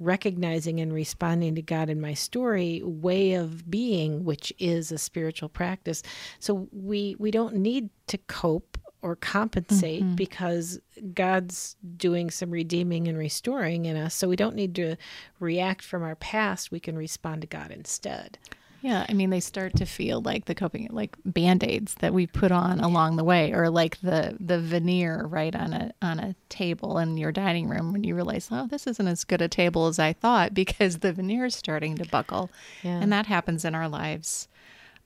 recognizing 0.00 0.80
and 0.80 0.92
responding 0.92 1.54
to 1.54 1.62
God 1.62 1.88
in 1.88 2.00
my 2.00 2.14
story 2.14 2.82
way 2.84 3.34
of 3.34 3.70
being, 3.70 4.24
which 4.24 4.52
is 4.58 4.90
a 4.90 4.98
spiritual 4.98 5.48
practice? 5.48 6.02
So 6.40 6.68
we 6.72 7.16
we 7.18 7.30
don't 7.30 7.56
need 7.56 7.90
to 8.08 8.18
cope 8.18 8.78
or 9.00 9.14
compensate 9.14 10.02
mm-hmm. 10.02 10.14
because 10.16 10.80
God's 11.14 11.76
doing 11.96 12.30
some 12.30 12.50
redeeming 12.50 13.06
and 13.06 13.16
restoring 13.16 13.84
in 13.84 13.96
us. 13.96 14.14
So 14.14 14.28
we 14.28 14.36
don't 14.36 14.56
need 14.56 14.74
to 14.74 14.96
react 15.38 15.84
from 15.84 16.02
our 16.02 16.16
past. 16.16 16.72
We 16.72 16.80
can 16.80 16.96
respond 16.96 17.42
to 17.42 17.46
God 17.46 17.70
instead. 17.70 18.38
Yeah, 18.80 19.04
I 19.08 19.12
mean, 19.12 19.30
they 19.30 19.40
start 19.40 19.74
to 19.76 19.86
feel 19.86 20.20
like 20.20 20.44
the 20.44 20.54
coping, 20.54 20.88
like 20.90 21.16
band 21.24 21.64
aids 21.64 21.94
that 21.96 22.14
we 22.14 22.26
put 22.26 22.52
on 22.52 22.78
along 22.80 23.16
the 23.16 23.24
way, 23.24 23.52
or 23.52 23.70
like 23.70 24.00
the 24.00 24.36
the 24.38 24.60
veneer 24.60 25.24
right 25.26 25.54
on 25.54 25.72
a 25.72 25.92
on 26.00 26.20
a 26.20 26.36
table 26.48 26.98
in 26.98 27.16
your 27.16 27.32
dining 27.32 27.68
room 27.68 27.92
when 27.92 28.04
you 28.04 28.14
realize, 28.14 28.48
oh, 28.52 28.68
this 28.68 28.86
isn't 28.86 29.08
as 29.08 29.24
good 29.24 29.42
a 29.42 29.48
table 29.48 29.86
as 29.86 29.98
I 29.98 30.12
thought 30.12 30.54
because 30.54 30.98
the 30.98 31.12
veneer 31.12 31.46
is 31.46 31.56
starting 31.56 31.96
to 31.96 32.04
buckle, 32.06 32.50
yeah. 32.82 33.00
and 33.00 33.12
that 33.12 33.26
happens 33.26 33.64
in 33.64 33.74
our 33.74 33.88
lives 33.88 34.48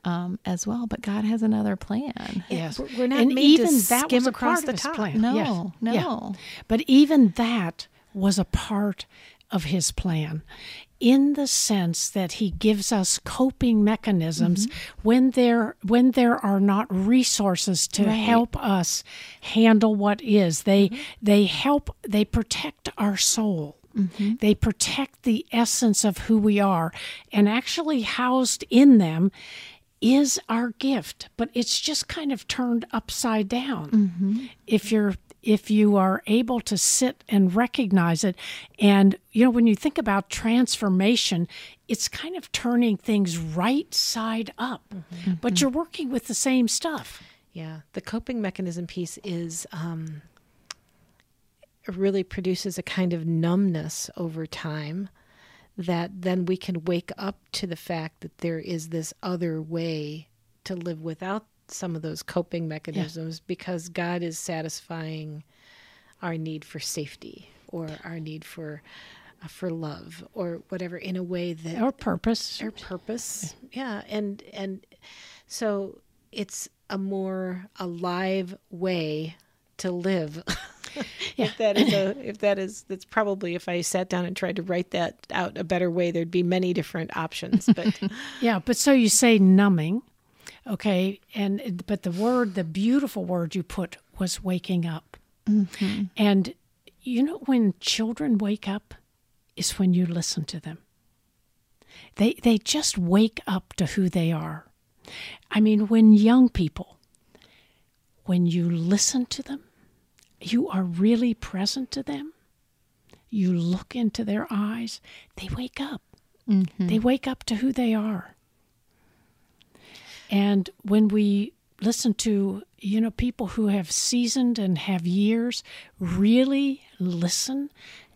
um, 0.04 0.38
as 0.44 0.66
well. 0.66 0.86
But 0.86 1.00
God 1.00 1.24
has 1.24 1.42
another 1.42 1.76
plan. 1.76 2.44
Yes, 2.50 2.78
we're 2.78 3.06
not 3.06 3.20
and 3.20 3.38
even 3.38 3.78
that 3.88 4.12
was 4.12 4.26
across 4.26 4.62
the 4.62 4.74
top. 4.74 4.96
Plan. 4.96 5.20
No, 5.20 5.34
yes. 5.34 5.72
no. 5.80 5.92
Yeah. 5.92 6.40
But 6.68 6.82
even 6.86 7.30
that 7.36 7.86
was 8.12 8.38
a 8.38 8.44
part 8.44 9.06
of 9.50 9.64
His 9.64 9.92
plan 9.92 10.42
in 11.02 11.32
the 11.32 11.48
sense 11.48 12.08
that 12.08 12.34
he 12.34 12.52
gives 12.52 12.92
us 12.92 13.18
coping 13.18 13.82
mechanisms 13.82 14.68
mm-hmm. 14.68 15.00
when 15.02 15.32
there 15.32 15.74
when 15.82 16.12
there 16.12 16.36
are 16.46 16.60
not 16.60 16.86
resources 16.88 17.88
to 17.88 18.04
right. 18.04 18.12
help 18.12 18.56
us 18.56 19.02
handle 19.40 19.96
what 19.96 20.22
is 20.22 20.62
they 20.62 20.88
mm-hmm. 20.88 21.02
they 21.20 21.44
help 21.44 21.94
they 22.02 22.24
protect 22.24 22.88
our 22.96 23.16
soul 23.16 23.76
mm-hmm. 23.96 24.34
they 24.38 24.54
protect 24.54 25.24
the 25.24 25.44
essence 25.50 26.04
of 26.04 26.18
who 26.18 26.38
we 26.38 26.60
are 26.60 26.92
and 27.32 27.48
actually 27.48 28.02
housed 28.02 28.64
in 28.70 28.98
them 28.98 29.32
is 30.00 30.38
our 30.48 30.70
gift 30.78 31.28
but 31.36 31.50
it's 31.52 31.80
just 31.80 32.06
kind 32.06 32.30
of 32.30 32.46
turned 32.46 32.84
upside 32.92 33.48
down 33.48 33.90
mm-hmm. 33.90 34.46
if 34.68 34.92
you're 34.92 35.14
if 35.42 35.70
you 35.70 35.96
are 35.96 36.22
able 36.26 36.60
to 36.60 36.76
sit 36.78 37.24
and 37.28 37.54
recognize 37.54 38.24
it. 38.24 38.36
And, 38.78 39.16
you 39.32 39.44
know, 39.44 39.50
when 39.50 39.66
you 39.66 39.74
think 39.74 39.98
about 39.98 40.30
transformation, 40.30 41.48
it's 41.88 42.08
kind 42.08 42.36
of 42.36 42.50
turning 42.52 42.96
things 42.96 43.38
right 43.38 43.92
side 43.92 44.52
up, 44.58 44.84
mm-hmm. 44.94 45.34
but 45.40 45.60
you're 45.60 45.70
working 45.70 46.10
with 46.10 46.26
the 46.26 46.34
same 46.34 46.68
stuff. 46.68 47.22
Yeah. 47.52 47.80
The 47.92 48.00
coping 48.00 48.40
mechanism 48.40 48.86
piece 48.86 49.18
is. 49.24 49.66
Um, 49.72 50.22
really 51.88 52.22
produces 52.22 52.78
a 52.78 52.82
kind 52.82 53.12
of 53.12 53.26
numbness 53.26 54.10
over 54.16 54.46
time 54.46 55.08
that 55.76 56.10
then 56.22 56.44
we 56.44 56.56
can 56.56 56.84
wake 56.84 57.10
up 57.16 57.38
to 57.52 57.66
the 57.66 57.76
fact 57.76 58.20
that 58.20 58.38
there 58.38 58.58
is 58.58 58.90
this 58.90 59.12
other 59.22 59.60
way 59.60 60.28
to 60.64 60.76
live 60.76 61.00
without 61.00 61.46
some 61.72 61.96
of 61.96 62.02
those 62.02 62.22
coping 62.22 62.68
mechanisms 62.68 63.38
yeah. 63.38 63.44
because 63.46 63.88
God 63.88 64.22
is 64.22 64.38
satisfying 64.38 65.44
our 66.20 66.36
need 66.36 66.64
for 66.64 66.78
safety 66.78 67.50
or 67.68 67.88
our 68.04 68.20
need 68.20 68.44
for 68.44 68.82
uh, 69.42 69.48
for 69.48 69.70
love 69.70 70.24
or 70.34 70.62
whatever 70.68 70.96
in 70.96 71.16
a 71.16 71.22
way 71.22 71.52
that 71.52 71.80
our 71.80 71.92
purpose. 71.92 72.62
Our 72.62 72.70
purpose. 72.70 73.54
Yeah. 73.72 74.02
And 74.08 74.42
and 74.52 74.86
so 75.46 75.98
it's 76.30 76.68
a 76.88 76.98
more 76.98 77.66
alive 77.78 78.56
way 78.70 79.36
to 79.78 79.90
live. 79.90 80.42
Yeah. 81.36 81.46
if 81.46 81.56
that 81.56 81.78
is 81.78 81.92
a 81.94 82.10
if 82.28 82.38
that 82.38 82.58
is 82.58 82.82
that's 82.88 83.06
probably 83.06 83.54
if 83.54 83.66
I 83.68 83.80
sat 83.80 84.10
down 84.10 84.26
and 84.26 84.36
tried 84.36 84.56
to 84.56 84.62
write 84.62 84.90
that 84.90 85.26
out 85.30 85.56
a 85.56 85.64
better 85.64 85.90
way 85.90 86.10
there'd 86.10 86.30
be 86.30 86.42
many 86.42 86.74
different 86.74 87.16
options 87.16 87.68
but 87.74 87.98
yeah 88.42 88.58
but 88.58 88.76
so 88.76 88.92
you 88.92 89.08
say 89.08 89.38
numbing 89.38 90.02
Okay. 90.66 91.20
And, 91.34 91.84
but 91.86 92.02
the 92.02 92.10
word, 92.10 92.54
the 92.54 92.64
beautiful 92.64 93.24
word 93.24 93.54
you 93.54 93.62
put 93.62 93.96
was 94.18 94.42
waking 94.42 94.86
up. 94.86 95.16
Mm-hmm. 95.46 96.04
And 96.16 96.54
you 97.02 97.22
know, 97.22 97.38
when 97.46 97.74
children 97.80 98.38
wake 98.38 98.68
up 98.68 98.94
is 99.56 99.78
when 99.78 99.92
you 99.92 100.06
listen 100.06 100.44
to 100.44 100.60
them. 100.60 100.78
They, 102.16 102.34
they 102.34 102.58
just 102.58 102.96
wake 102.96 103.40
up 103.46 103.74
to 103.74 103.86
who 103.86 104.08
they 104.08 104.32
are. 104.32 104.66
I 105.50 105.60
mean, 105.60 105.88
when 105.88 106.12
young 106.12 106.48
people, 106.48 106.98
when 108.24 108.46
you 108.46 108.70
listen 108.70 109.26
to 109.26 109.42
them, 109.42 109.64
you 110.40 110.68
are 110.68 110.82
really 110.82 111.34
present 111.34 111.90
to 111.92 112.02
them, 112.02 112.32
you 113.30 113.52
look 113.52 113.96
into 113.96 114.24
their 114.24 114.46
eyes, 114.50 115.00
they 115.36 115.48
wake 115.54 115.80
up. 115.80 116.02
Mm-hmm. 116.48 116.86
They 116.86 116.98
wake 116.98 117.26
up 117.26 117.44
to 117.44 117.56
who 117.56 117.72
they 117.72 117.94
are. 117.94 118.36
And 120.32 120.70
when 120.80 121.08
we 121.08 121.52
listen 121.82 122.14
to, 122.14 122.62
you 122.78 123.00
know, 123.02 123.10
people 123.10 123.48
who 123.48 123.66
have 123.66 123.92
seasoned 123.92 124.58
and 124.58 124.78
have 124.78 125.06
years 125.06 125.62
really 126.00 126.84
listen 126.98 127.70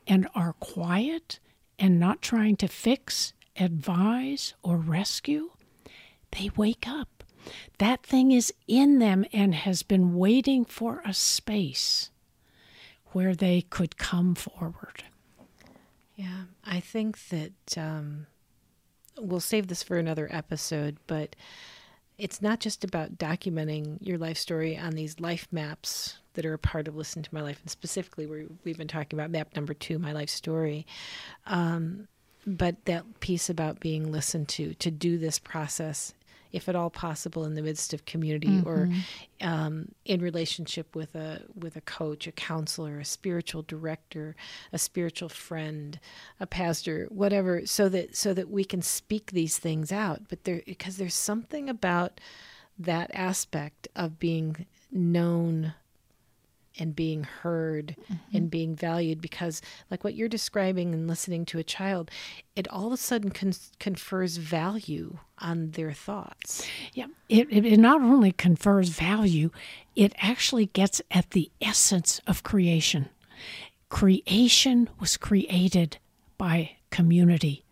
and 0.07 0.27
are 0.35 0.55
quiet 0.55 1.39
and 1.79 2.01
not 2.01 2.23
trying 2.23 2.57
to 2.57 2.69
fix, 2.69 3.35
advise, 3.57 4.55
or 4.63 4.79
rescue, 4.79 5.51
they 6.31 6.51
wake 6.57 6.89
up. 6.89 7.23
That 7.79 8.03
thing 8.03 8.33
is 8.33 8.53
in 8.67 8.99
them 8.99 9.27
and 9.33 9.55
has 9.55 9.83
been 9.83 10.17
waiting 10.17 10.65
for 10.65 11.03
a 11.05 11.13
space 11.13 12.11
where 13.13 13.35
they 13.35 13.61
could 13.61 13.99
come 13.99 14.35
forward. 14.35 15.05
Yeah, 16.15 16.45
I 16.65 16.81
think 16.81 17.29
that 17.29 17.77
um, 17.77 18.27
we'll 19.19 19.41
save 19.41 19.67
this 19.67 19.83
for 19.83 19.99
another 19.99 20.29
episode, 20.31 20.97
but 21.07 21.37
it's 22.19 22.41
not 22.41 22.61
just 22.61 22.85
about 22.85 23.19
documenting 23.19 23.99
your 24.01 24.19
life 24.19 24.39
story 24.39 24.77
on 24.77 24.93
these 24.93 25.21
life 25.21 25.47
maps 25.51 26.19
that 26.35 26.47
are 26.47 26.55
a 26.55 26.59
part 26.59 26.89
of 26.89 26.97
Listen 26.97 27.23
to 27.23 27.35
My 27.35 27.43
Life, 27.43 27.61
and 27.61 27.71
specifically, 27.71 28.27
we 28.27 28.47
we've 28.65 28.79
been 28.79 28.89
talking 28.89 29.19
about 29.19 29.31
map 29.31 29.55
number 29.55 29.75
two, 29.75 29.99
My 29.99 30.13
Life 30.13 30.31
Story. 30.31 30.87
Um, 31.47 32.09
but 32.47 32.85
that 32.85 33.21
piece 33.21 33.51
about 33.51 33.81
being 33.81 34.13
listened 34.13 34.49
to, 34.51 34.75
to 34.75 34.91
do 34.91 35.19
this 35.19 35.39
process 35.39 36.15
if 36.57 36.71
at 36.71 36.75
all 36.75 36.89
possible, 36.89 37.45
in 37.45 37.55
the 37.55 37.61
midst 37.61 37.93
of 37.93 38.07
community 38.07 38.49
mm-hmm. 38.49 38.67
or 38.67 38.89
um, 39.43 39.89
in 40.07 40.21
relationship 40.23 40.97
with 40.97 41.15
a 41.15 41.43
with 41.55 41.77
a 41.77 41.83
coach, 41.83 42.27
a 42.27 42.33
counselor, 42.33 42.99
a 42.99 43.05
spiritual 43.05 43.63
director, 43.63 44.35
a 44.73 44.79
spiritual 44.79 45.29
friend, 45.29 46.01
a 46.41 46.47
pastor, 46.47 47.07
whatever, 47.11 47.67
so 47.67 47.91
that 47.91 48.17
so 48.17 48.33
that 48.33 48.49
we 48.49 48.65
can 48.65 48.81
speak 48.81 49.33
these 49.33 49.59
things 49.59 49.93
out. 49.93 50.23
But 50.31 50.45
there, 50.45 50.63
because 50.65 50.97
there's 50.97 51.15
something 51.15 51.69
about 51.69 52.21
that 52.79 53.11
aspect 53.13 53.87
of 53.95 54.19
being 54.19 54.65
known 54.91 55.75
and 56.79 56.95
being 56.95 57.25
heard 57.25 57.97
mm-hmm. 58.03 58.37
and 58.37 58.51
being 58.51 58.75
valued 58.75 59.21
because 59.21 59.63
like 59.91 60.05
what 60.05 60.15
you're 60.15 60.29
describing 60.29 60.93
and 60.95 61.09
listening 61.09 61.45
to 61.47 61.59
a 61.59 61.65
child 61.65 62.11
it 62.55 62.67
all 62.69 62.87
of 62.87 62.93
a 62.93 62.97
sudden 62.97 63.31
con- 63.31 63.53
confers 63.79 64.39
value 64.39 65.19
on 65.39 65.73
their 65.73 65.93
thoughts. 65.93 66.67
Yeah, 66.95 67.07
it, 67.29 67.49
it 67.51 67.79
not 67.79 68.01
only 68.01 68.33
confers 68.33 68.89
value, 68.89 69.51
it 69.95 70.15
actually 70.19 70.67
gets 70.67 71.03
at 71.11 71.31
the 71.31 71.51
essence 71.61 72.21
of 72.27 72.43
creation. 72.43 73.11
Creation 73.91 74.89
was 74.99 75.17
created 75.17 75.99
by 76.39 76.73
community 76.91 77.66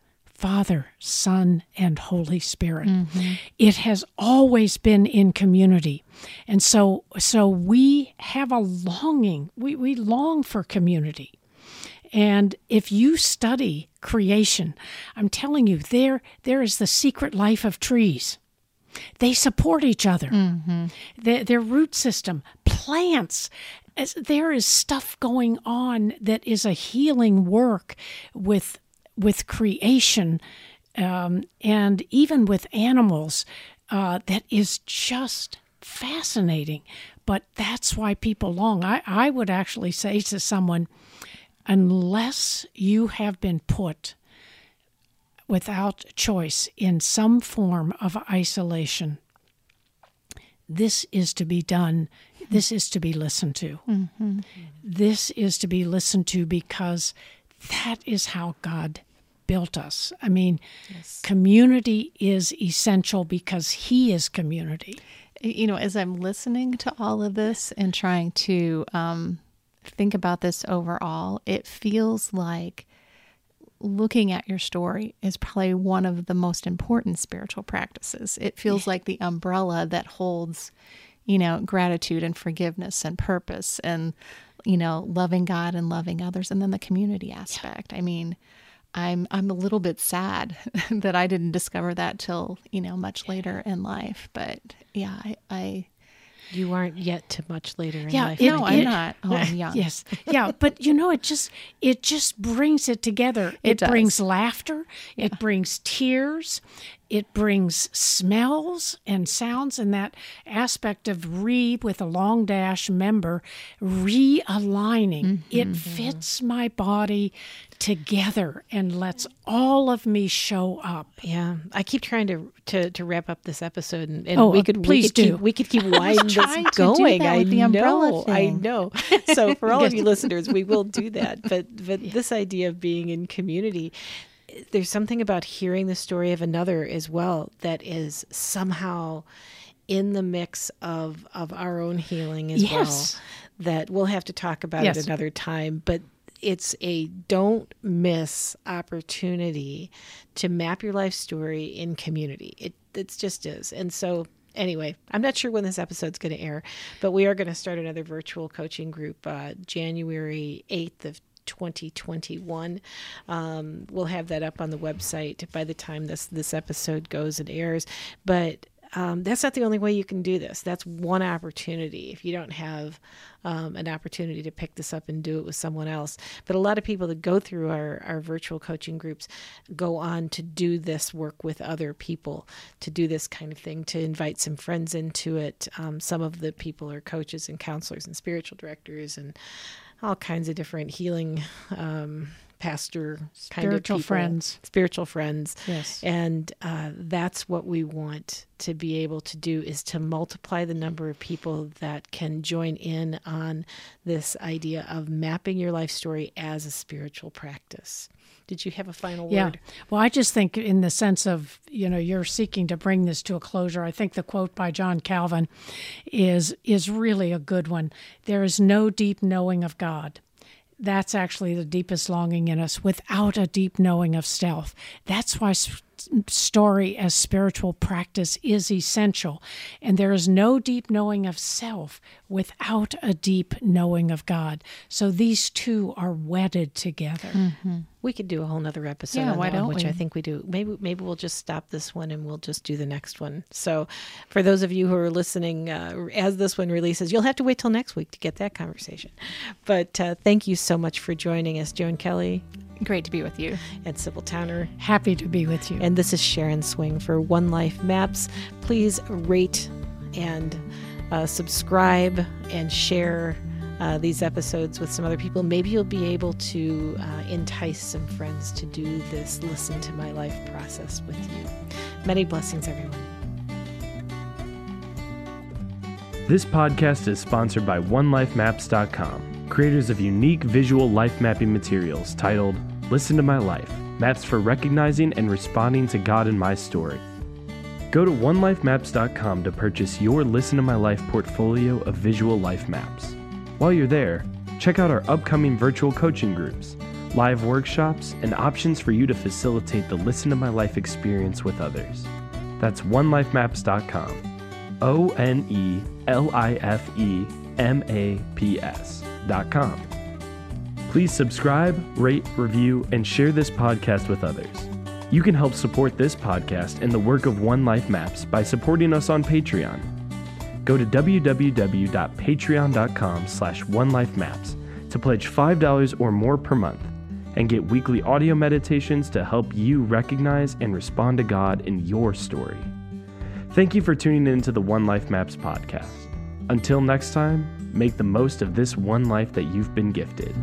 Father, 0.45 0.89
Son, 0.99 1.63
and 1.75 1.99
Holy 1.99 2.39
Spirit. 2.39 2.87
Mm-hmm. 2.87 3.33
It 3.59 3.77
has 3.77 4.05
always 4.19 4.77
been 4.77 5.07
in 5.07 5.33
community. 5.33 6.05
And 6.47 6.63
so 6.63 7.05
so 7.17 7.49
we 7.49 8.13
have 8.19 8.53
a 8.53 8.59
longing. 8.59 9.49
We, 9.57 9.75
we 9.75 9.95
long 9.95 10.43
for 10.43 10.63
community. 10.63 11.33
And 12.13 12.57
if 12.69 12.93
you 12.93 13.17
study 13.17 13.89
creation, 14.03 14.75
I'm 15.17 15.31
telling 15.31 15.67
you, 15.67 15.79
there 15.79 16.21
there 16.43 16.61
is 16.61 16.77
the 16.77 16.87
secret 16.87 17.35
life 17.35 17.65
of 17.65 17.81
trees. 17.81 18.37
They 19.21 19.33
support 19.33 19.83
each 19.83 20.05
other. 20.05 20.29
Mm-hmm. 20.29 20.87
Their, 21.23 21.45
their 21.45 21.61
root 21.61 21.95
system, 21.95 22.43
plants. 22.67 23.49
As 23.97 24.13
there 24.13 24.53
is 24.53 24.67
stuff 24.67 25.19
going 25.21 25.59
on 25.65 26.13
that 26.21 26.47
is 26.47 26.67
a 26.67 26.73
healing 26.73 27.47
work 27.47 27.95
with 28.35 28.79
with 29.17 29.47
creation, 29.47 30.41
um, 30.97 31.45
and 31.61 32.03
even 32.11 32.45
with 32.45 32.67
animals. 32.73 33.45
Uh, 33.91 34.19
that 34.27 34.45
is 34.49 34.79
just 34.79 35.59
fascinating. 35.81 36.83
But 37.27 37.45
that's 37.55 37.97
why 37.97 38.15
people 38.15 38.53
long. 38.53 38.85
I, 38.85 39.03
I 39.07 39.31
would 39.31 39.51
actually 39.51 39.93
say 39.93 40.21
to 40.21 40.41
someone, 40.41 40.89
unless 41.67 42.67
you 42.75 43.09
have 43.09 43.41
been 43.41 43.61
put 43.61 44.15
without 45.49 46.05
choice 46.17 46.69
in 46.77 47.01
some 47.01 47.41
form 47.41 47.93
of 48.01 48.17
isolation, 48.31 49.19
this 50.69 51.07
is 51.13 51.35
to 51.35 51.45
be 51.45 51.61
done. 51.63 52.09
This 52.51 52.73
is 52.73 52.89
to 52.91 53.01
be 53.01 53.13
listened 53.13 53.55
to. 53.57 53.79
This 54.83 55.31
is 55.31 55.59
to 55.59 55.67
be 55.67 55.85
listened 55.85 56.27
to 56.29 56.47
because 56.47 57.15
that 57.71 57.97
is 58.07 58.27
how 58.27 58.57
God 58.63 59.01
built 59.47 59.77
us. 59.77 60.13
I 60.23 60.29
mean, 60.29 60.61
community 61.23 62.13
is 62.21 62.53
essential 62.61 63.25
because 63.25 63.71
He 63.71 64.13
is 64.13 64.29
community. 64.29 64.99
you 65.41 65.67
know, 65.67 65.77
as 65.77 65.95
I'm 65.97 66.17
listening 66.17 66.75
to 66.79 66.93
all 66.99 67.23
of 67.23 67.35
this 67.35 67.73
and 67.73 67.93
trying 67.93 68.31
to 68.33 68.85
um, 68.93 69.39
think 69.85 70.15
about 70.15 70.41
this 70.41 70.65
overall, 70.69 71.43
it 71.45 71.67
feels 71.67 72.33
like 72.33 72.87
looking 73.81 74.33
at 74.33 74.49
your 74.49 74.59
story 74.59 75.15
is 75.21 75.37
probably 75.37 75.75
one 75.75 76.07
of 76.07 76.27
the 76.27 76.35
most 76.35 76.67
important 76.67 77.19
spiritual 77.19 77.63
practices. 77.63 78.39
It 78.41 78.59
feels 78.59 78.87
like 78.87 79.05
the 79.05 79.19
umbrella 79.21 79.85
that 79.87 80.07
holds, 80.07 80.73
you 81.27 81.39
know, 81.39 81.61
gratitude 81.61 82.23
and 82.23 82.37
forgiveness 82.37 83.05
and 83.05 83.19
purpose 83.19 83.81
and, 83.81 84.15
you 84.65 84.79
know, 84.79 85.05
loving 85.07 85.45
God 85.45 85.75
and 85.75 85.91
loving 85.91 86.23
others 86.23 86.51
and 86.51 86.63
then 86.63 86.71
the 86.71 86.79
community 86.79 87.31
aspect. 87.31 87.93
I 87.93 88.01
mean, 88.01 88.37
I'm 88.95 89.27
I'm 89.31 89.51
a 89.51 89.55
little 89.55 89.81
bit 89.81 89.99
sad 90.01 90.57
that 90.91 91.17
I 91.17 91.27
didn't 91.27 91.53
discover 91.53 91.95
that 91.95 92.19
till, 92.19 92.59
you 92.71 92.81
know, 92.81 92.97
much 92.97 93.29
later 93.29 93.63
in 93.67 93.83
life. 93.83 94.29
But 94.33 94.61
yeah, 94.93 95.21
I, 95.25 95.37
I 95.51 95.87
you 96.51 96.73
aren't 96.75 96.99
yet 96.99 97.29
to 97.31 97.45
much 97.49 97.75
later 97.79 97.99
in 97.99 98.11
Yeah, 98.11 98.27
life 98.27 98.41
it- 98.41 98.51
no. 98.51 98.65
I'm 98.65 98.79
it- 98.81 98.85
not. 98.85 99.17
Oh, 99.25 99.35
I'm 99.35 99.55
young. 99.65 99.77
Yes. 99.77 100.05
Yeah, 100.27 100.53
but 100.59 100.81
you 100.85 100.95
know 100.95 101.11
it 101.11 101.23
just 101.23 101.51
it 101.81 102.03
just 102.03 102.41
brings 102.41 102.89
it 102.89 103.03
together. 103.03 103.55
It, 103.65 103.79
does. 103.79 103.89
brings 103.89 104.21
laughter, 104.21 104.85
it 105.17 105.39
brings 105.41 105.81
tears, 105.81 106.61
it 107.15 107.33
brings 107.33 107.89
smells 107.97 108.99
and 109.07 109.29
sounds 109.29 109.79
and 109.79 109.95
that 109.95 110.17
aspect 110.45 111.07
of 111.07 111.45
re 111.45 111.79
with 111.81 112.01
a 112.01 112.05
long 112.05 112.45
dash 112.45 112.91
member 112.91 113.41
realigning. 113.81 115.43
It 115.49 115.77
fits 115.77 116.43
my 116.43 116.67
body 116.67 117.33
together 117.79 118.65
and 118.73 118.99
lets 118.99 119.29
all 119.47 119.91
of 119.91 120.07
me 120.07 120.27
show 120.27 120.81
up. 120.83 121.07
Yeah, 121.23 121.59
I 121.71 121.85
keep 121.85 122.03
trying 122.03 122.27
to 122.27 122.53
to, 122.67 122.91
to 122.91 123.05
wrap 123.05 123.31
up 123.31 123.45
this 123.45 123.63
episode, 123.63 124.09
and, 124.09 124.27
and 124.27 124.41
Oh, 124.41 124.49
we 124.49 124.59
uh, 124.59 124.63
could 124.65 124.83
please 124.83 125.05
we 125.05 125.09
could 125.11 125.15
do. 125.15 125.33
Keep, 125.35 125.41
we 125.41 125.53
could 125.53 125.69
keep 125.69 125.85
winding 125.99 126.27
this 126.27 126.71
going. 126.75 127.23
I 127.23 127.39
with 127.39 127.51
the 127.51 127.61
umbrella 127.61 128.11
know, 128.11 128.25
I 128.27 128.47
know. 128.49 128.91
So 129.35 129.55
for 129.55 129.73
all 129.73 129.85
of 129.85 129.95
you 129.95 130.03
listeners, 130.03 130.49
we 130.49 130.65
will 130.65 130.83
do 130.83 131.11
that. 131.11 131.43
But 131.43 131.87
but 131.87 132.11
this 132.11 132.33
idea 132.33 132.71
of 132.71 132.81
being 132.81 133.09
in 133.11 133.29
community, 133.29 133.93
there's 134.71 134.89
something 134.91 135.21
about 135.21 135.45
hearing 135.45 135.87
the 135.87 135.95
story 135.95 136.33
of 136.33 136.41
another 136.43 136.85
as 136.85 137.09
well 137.09 137.51
that 137.61 137.83
is 137.83 138.25
somehow 138.31 139.23
in 139.89 140.13
the 140.15 140.23
mix 140.23 140.71
of 140.81 141.27
of 141.35 141.53
our 141.53 141.81
own 141.81 141.99
healing 141.99 142.53
as 142.53 142.63
Yes. 142.63 142.73
well. 142.73 143.23
That 143.61 143.91
we'll 143.91 144.07
have 144.07 144.25
to 144.25 144.33
talk 144.33 144.65
about 144.65 144.85
Yes. 144.85 144.97
it 144.97 145.07
another 145.07 145.31
time, 145.31 145.83
but 145.85 146.03
it's 146.41 146.75
a 146.81 147.07
don't 147.29 147.73
miss 147.83 148.57
opportunity 148.67 149.91
to 150.37 150.49
map 150.49 150.83
your 150.83 150.93
life 150.93 151.15
story 151.15 151.65
in 151.65 151.97
community. 151.97 152.55
It 152.59 152.75
it 152.95 153.15
just 153.19 153.45
is. 153.47 153.73
And 153.73 153.93
so 153.93 154.27
anyway, 154.55 154.95
I'm 155.11 155.21
not 155.23 155.37
sure 155.37 155.51
when 155.51 155.65
this 155.65 155.79
episode's 155.79 156.19
going 156.19 156.35
to 156.37 156.41
air, 156.41 156.63
but 157.01 157.11
we 157.13 157.27
are 157.27 157.35
going 157.35 157.49
to 157.49 157.55
start 157.55 157.79
another 157.79 158.05
virtual 158.05 158.49
coaching 158.49 158.91
group 158.91 159.27
uh, 159.27 159.55
January 159.67 160.65
8th 160.71 161.05
of 161.05 161.21
2021. 161.47 162.81
Um, 163.29 163.87
we'll 163.91 164.07
have 164.07 164.29
that 164.29 164.43
up 164.43 164.61
on 164.61 164.71
the 164.71 164.79
website 164.79 165.51
by 165.53 165.65
the 165.65 165.75
time 165.75 166.07
this 166.07 166.27
this 166.27 166.55
episode 166.55 167.09
goes 167.09 167.41
and 167.41 167.51
airs. 167.51 167.87
But 168.25 168.67
um, 168.97 169.23
that's 169.23 169.43
not 169.43 169.55
the 169.55 169.65
only 169.65 169.79
way 169.79 169.93
you 169.93 170.05
can 170.05 170.23
do 170.23 170.39
this. 170.39 170.63
That's 170.63 170.87
one 170.87 171.23
opportunity. 171.23 172.11
If 172.13 172.25
you 172.25 172.33
don't 172.33 172.53
have 172.53 173.01
um, 173.45 173.77
an 173.77 173.89
opportunity 173.89 174.43
to 174.43 174.51
pick 174.51 174.75
this 174.77 174.93
up 174.93 175.09
and 175.09 175.23
do 175.23 175.39
it 175.39 175.45
with 175.45 175.57
someone 175.57 175.89
else, 175.89 176.17
but 176.47 176.55
a 176.55 176.61
lot 176.61 176.79
of 176.79 176.85
people 176.85 177.09
that 177.09 177.21
go 177.21 177.41
through 177.41 177.71
our, 177.71 178.03
our 178.07 178.21
virtual 178.21 178.61
coaching 178.61 178.97
groups 178.97 179.27
go 179.75 179.97
on 179.97 180.29
to 180.31 180.43
do 180.43 180.79
this 180.79 181.13
work 181.13 181.43
with 181.43 181.61
other 181.61 181.93
people, 181.93 182.47
to 182.81 182.91
do 182.91 183.09
this 183.09 183.27
kind 183.27 183.51
of 183.51 183.59
thing, 183.59 183.85
to 183.85 184.01
invite 184.01 184.39
some 184.39 184.57
friends 184.57 184.95
into 184.95 185.37
it. 185.37 185.67
Um, 185.77 185.99
some 185.99 186.23
of 186.23 186.41
the 186.41 186.53
people 186.53 186.91
are 186.91 187.01
coaches 187.01 187.49
and 187.49 187.59
counselors 187.59 188.07
and 188.07 188.17
spiritual 188.17 188.57
directors 188.57 189.19
and 189.19 189.37
all 190.05 190.17
kinds 190.17 190.49
of 190.49 190.55
different 190.55 190.91
healing 190.91 191.43
um, 191.77 192.29
pastor 192.61 193.17
kind 193.51 193.67
of 193.67 193.71
Spiritual 193.71 193.99
people, 193.99 194.07
friends. 194.07 194.59
spiritual 194.63 195.07
friends 195.07 195.57
Yes. 195.67 196.01
and 196.03 196.51
uh, 196.63 196.91
that's 196.97 197.49
what 197.49 197.67
we 197.67 197.85
want 197.85 198.47
to 198.59 198.73
be 198.75 198.99
able 198.99 199.21
to 199.23 199.37
do 199.37 199.61
is 199.63 199.83
to 199.85 199.99
multiply 199.99 200.65
the 200.65 200.73
number 200.75 201.11
of 201.11 201.19
people 201.19 201.71
that 201.81 202.11
can 202.11 202.43
join 202.43 202.77
in 202.77 203.19
on 203.27 203.67
this 204.05 204.37
idea 204.41 204.87
of 204.89 205.09
mapping 205.09 205.59
your 205.59 205.73
life 205.73 205.91
story 205.91 206.33
as 206.37 206.65
a 206.65 206.71
spiritual 206.71 207.31
practice 207.31 208.09
did 208.47 208.65
you 208.65 208.71
have 208.73 208.89
a 208.89 208.93
final 208.93 209.31
Yeah. 209.31 209.45
word 209.47 209.59
Well, 209.91 210.01
I 210.01 210.09
just 210.09 210.33
think, 210.33 210.59
in 210.59 210.81
the 210.81 210.91
sense 210.91 211.27
of, 211.27 211.59
you 211.71 211.89
know, 211.89 211.99
you're 211.99 212.25
seeking 212.25 212.67
to 212.69 212.77
bring 212.77 213.05
this 213.05 213.23
to 213.25 213.37
a 213.37 213.41
closure, 213.41 213.85
I 213.85 213.91
think 213.91 214.15
the 214.15 214.23
quote 214.23 214.55
by 214.55 214.71
John 214.71 215.01
Calvin 215.01 215.49
is 216.13 216.55
is 216.65 216.91
really 216.91 217.33
a 217.33 217.39
good 217.39 217.69
one. 217.69 217.93
There 218.27 218.43
is 218.43 218.61
no 218.61 218.91
deep 218.91 219.23
knowing 219.23 219.65
of 219.65 219.79
God. 219.79 220.21
That's 220.79 221.15
actually 221.15 221.55
the 221.55 221.65
deepest 221.65 222.11
longing 222.11 222.49
in 222.49 222.59
us 222.59 222.83
without 222.83 223.37
a 223.39 223.47
deep 223.47 223.79
knowing 223.79 224.15
of 224.17 224.27
self. 224.27 224.75
That's 225.07 225.41
why 225.41 225.53
story 226.29 226.97
as 226.97 227.15
spiritual 227.15 227.73
practice 227.73 228.39
is 228.43 228.71
essential. 228.71 229.43
And 229.83 229.97
there 229.99 230.13
is 230.13 230.29
no 230.29 230.59
deep 230.59 230.91
knowing 230.91 231.27
of 231.27 231.39
self 231.39 232.01
without 232.29 232.95
a 233.03 233.15
deep 233.15 233.55
knowing 233.63 234.11
of 234.11 234.27
God. 234.27 234.65
So 234.89 235.11
these 235.11 235.51
two 235.51 235.95
are 235.97 236.13
wedded 236.13 236.75
together. 236.75 237.53
we 238.03 238.13
could 238.13 238.29
do 238.29 238.43
a 238.43 238.47
whole 238.47 238.61
nother 238.61 238.87
episode 238.87 239.21
Yeah, 239.21 239.33
on 239.33 239.39
why 239.39 239.51
that 239.51 239.59
don't 239.59 239.69
which 239.69 239.85
we? 239.85 239.89
I 239.89 239.93
think 239.93 240.15
we 240.15 240.23
do. 240.23 240.45
Maybe 240.47 240.77
maybe 240.81 241.05
we'll 241.05 241.17
just 241.17 241.39
stop 241.39 241.71
this 241.71 241.95
one 241.95 242.11
and 242.11 242.25
we'll 242.25 242.39
just 242.39 242.65
do 242.65 242.77
the 242.77 242.87
next 242.87 243.21
one. 243.21 243.45
So, 243.51 243.87
for 244.29 244.43
those 244.43 244.63
of 244.63 244.73
you 244.73 244.87
who 244.89 244.95
are 244.97 245.11
listening, 245.11 245.71
uh, 245.71 246.09
as 246.15 246.37
this 246.37 246.59
one 246.59 246.69
releases, 246.71 247.13
you'll 247.13 247.23
have 247.23 247.37
to 247.37 247.45
wait 247.45 247.59
till 247.59 247.71
next 247.71 247.97
week 247.97 248.11
to 248.13 248.19
get 248.19 248.37
that 248.37 248.55
conversation. 248.55 249.11
But 249.65 249.99
uh, 250.01 250.15
thank 250.23 250.47
you 250.47 250.57
so 250.57 250.77
much 250.77 251.01
for 251.01 251.15
joining 251.15 251.59
us, 251.59 251.73
Joan 251.73 251.97
Kelly 251.97 252.43
Great 252.83 253.05
to 253.05 253.11
be 253.11 253.23
with 253.23 253.39
you. 253.39 253.57
and 253.85 253.99
Sybil 253.99 254.23
Towner. 254.23 254.69
Happy 254.79 255.15
to 255.17 255.27
be 255.27 255.47
with 255.47 255.71
you. 255.71 255.79
And 255.81 255.97
this 255.97 256.13
is 256.13 256.21
Sharon 256.21 256.63
Swing 256.63 256.99
for 256.99 257.21
One 257.21 257.51
Life 257.51 257.83
Maps. 257.83 258.29
Please 258.63 259.01
rate 259.09 259.69
and 260.15 260.59
uh, 261.13 261.27
subscribe 261.27 262.25
and 262.51 262.73
share 262.73 263.37
uh, 263.81 263.99
these 263.99 264.23
episodes 264.23 264.81
with 264.81 264.91
some 264.93 265.05
other 265.05 265.17
people. 265.17 265.43
Maybe 265.43 265.71
you'll 265.71 265.85
be 265.85 266.07
able 266.07 266.33
to 266.35 266.97
uh, 266.99 267.23
entice 267.29 267.81
some 267.81 268.07
friends 268.09 268.53
to 268.53 268.67
do 268.67 268.99
this 269.11 269.43
listen 269.43 269.81
to 269.81 269.93
my 269.93 270.13
life 270.13 270.35
process 270.51 271.03
with 271.07 271.19
you. 271.33 271.45
Many 272.05 272.25
blessings, 272.25 272.69
everyone. 272.69 272.93
This 276.29 276.45
podcast 276.45 277.07
is 277.07 277.19
sponsored 277.21 277.67
by 277.67 277.81
OneLifeMaps.com, 277.81 279.34
creators 279.49 279.91
of 279.91 280.01
unique 280.01 280.45
visual 280.45 280.91
life 280.91 281.21
mapping 281.21 281.53
materials 281.53 282.15
titled 282.15 282.57
Listen 282.91 283.17
to 283.17 283.23
My 283.23 283.39
Life 283.39 283.71
Maps 283.99 284.25
for 284.25 284.41
Recognizing 284.41 285.13
and 285.15 285.31
Responding 285.31 285.87
to 285.89 285.99
God 285.99 286.27
in 286.27 286.39
My 286.39 286.55
Story. 286.55 287.01
Go 287.91 288.05
to 288.05 288.11
OneLifeMaps.com 288.11 289.45
to 289.45 289.53
purchase 289.53 290.01
your 290.01 290.25
Listen 290.25 290.57
to 290.57 290.63
My 290.63 290.75
Life 290.75 291.01
portfolio 291.09 291.81
of 291.83 291.95
visual 291.95 292.41
life 292.41 292.69
maps. 292.69 293.15
While 293.59 293.73
you're 293.73 293.87
there, 293.87 294.25
check 294.59 294.79
out 294.79 294.91
our 294.91 295.05
upcoming 295.09 295.57
virtual 295.57 295.93
coaching 295.93 296.35
groups, 296.35 296.77
live 297.15 297.45
workshops, 297.45 298.17
and 298.23 298.35
options 298.35 298.81
for 298.81 298.91
you 298.91 299.07
to 299.07 299.15
facilitate 299.15 299.89
the 299.89 299.95
Listen 299.95 300.31
to 300.31 300.37
My 300.37 300.49
Life 300.49 300.77
experience 300.77 301.45
with 301.45 301.61
others. 301.61 302.05
That's 302.61 302.81
OneLifeMaps.com. 302.81 304.79
O 304.83 305.11
N 305.11 305.47
E 305.49 305.81
L 306.09 306.35
I 306.35 306.55
F 306.55 306.91
E 306.99 307.27
M 307.59 307.85
A 307.89 308.21
P 308.35 308.61
Please 310.91 311.13
subscribe, 311.13 311.77
rate, 311.99 312.27
review, 312.37 312.87
and 312.93 313.05
share 313.07 313.33
this 313.33 313.51
podcast 313.51 314.09
with 314.09 314.23
others. 314.23 314.69
You 315.11 315.23
can 315.23 315.35
help 315.35 315.55
support 315.55 315.99
this 315.99 316.15
podcast 316.15 316.83
and 316.83 316.93
the 316.93 316.99
work 316.99 317.27
of 317.27 317.41
One 317.41 317.65
Life 317.65 317.89
Maps 317.91 318.25
by 318.25 318.43
supporting 318.43 318.93
us 318.93 319.11
on 319.11 319.25
Patreon. 319.25 319.81
Go 320.65 320.77
to 320.77 320.87
www.patreon.com 320.87 323.27
slash 323.27 323.63
onelifemaps 323.65 324.91
to 324.91 324.99
pledge 324.99 325.29
$5 325.29 326.01
or 326.01 326.13
more 326.13 326.39
per 326.39 326.55
month 326.55 326.81
and 327.37 327.49
get 327.49 327.65
weekly 327.65 328.01
audio 328.03 328.35
meditations 328.35 329.11
to 329.11 329.25
help 329.25 329.55
you 329.55 329.83
recognize 329.83 330.57
and 330.61 330.75
respond 330.75 331.19
to 331.19 331.25
God 331.25 331.63
in 331.63 331.85
your 331.85 332.15
story. 332.15 332.57
Thank 333.51 333.75
you 333.75 333.83
for 333.83 333.95
tuning 333.95 334.27
in 334.27 334.41
to 334.43 334.53
the 334.53 334.61
One 334.61 334.87
Life 334.87 335.11
Maps 335.11 335.37
podcast. 335.37 335.89
Until 336.49 336.81
next 336.81 337.13
time, 337.13 337.47
make 337.75 337.97
the 337.97 338.05
most 338.05 338.43
of 338.43 338.55
this 338.55 338.77
one 338.77 339.05
life 339.05 339.33
that 339.33 339.45
you've 339.45 339.75
been 339.75 339.93
gifted. 339.93 340.35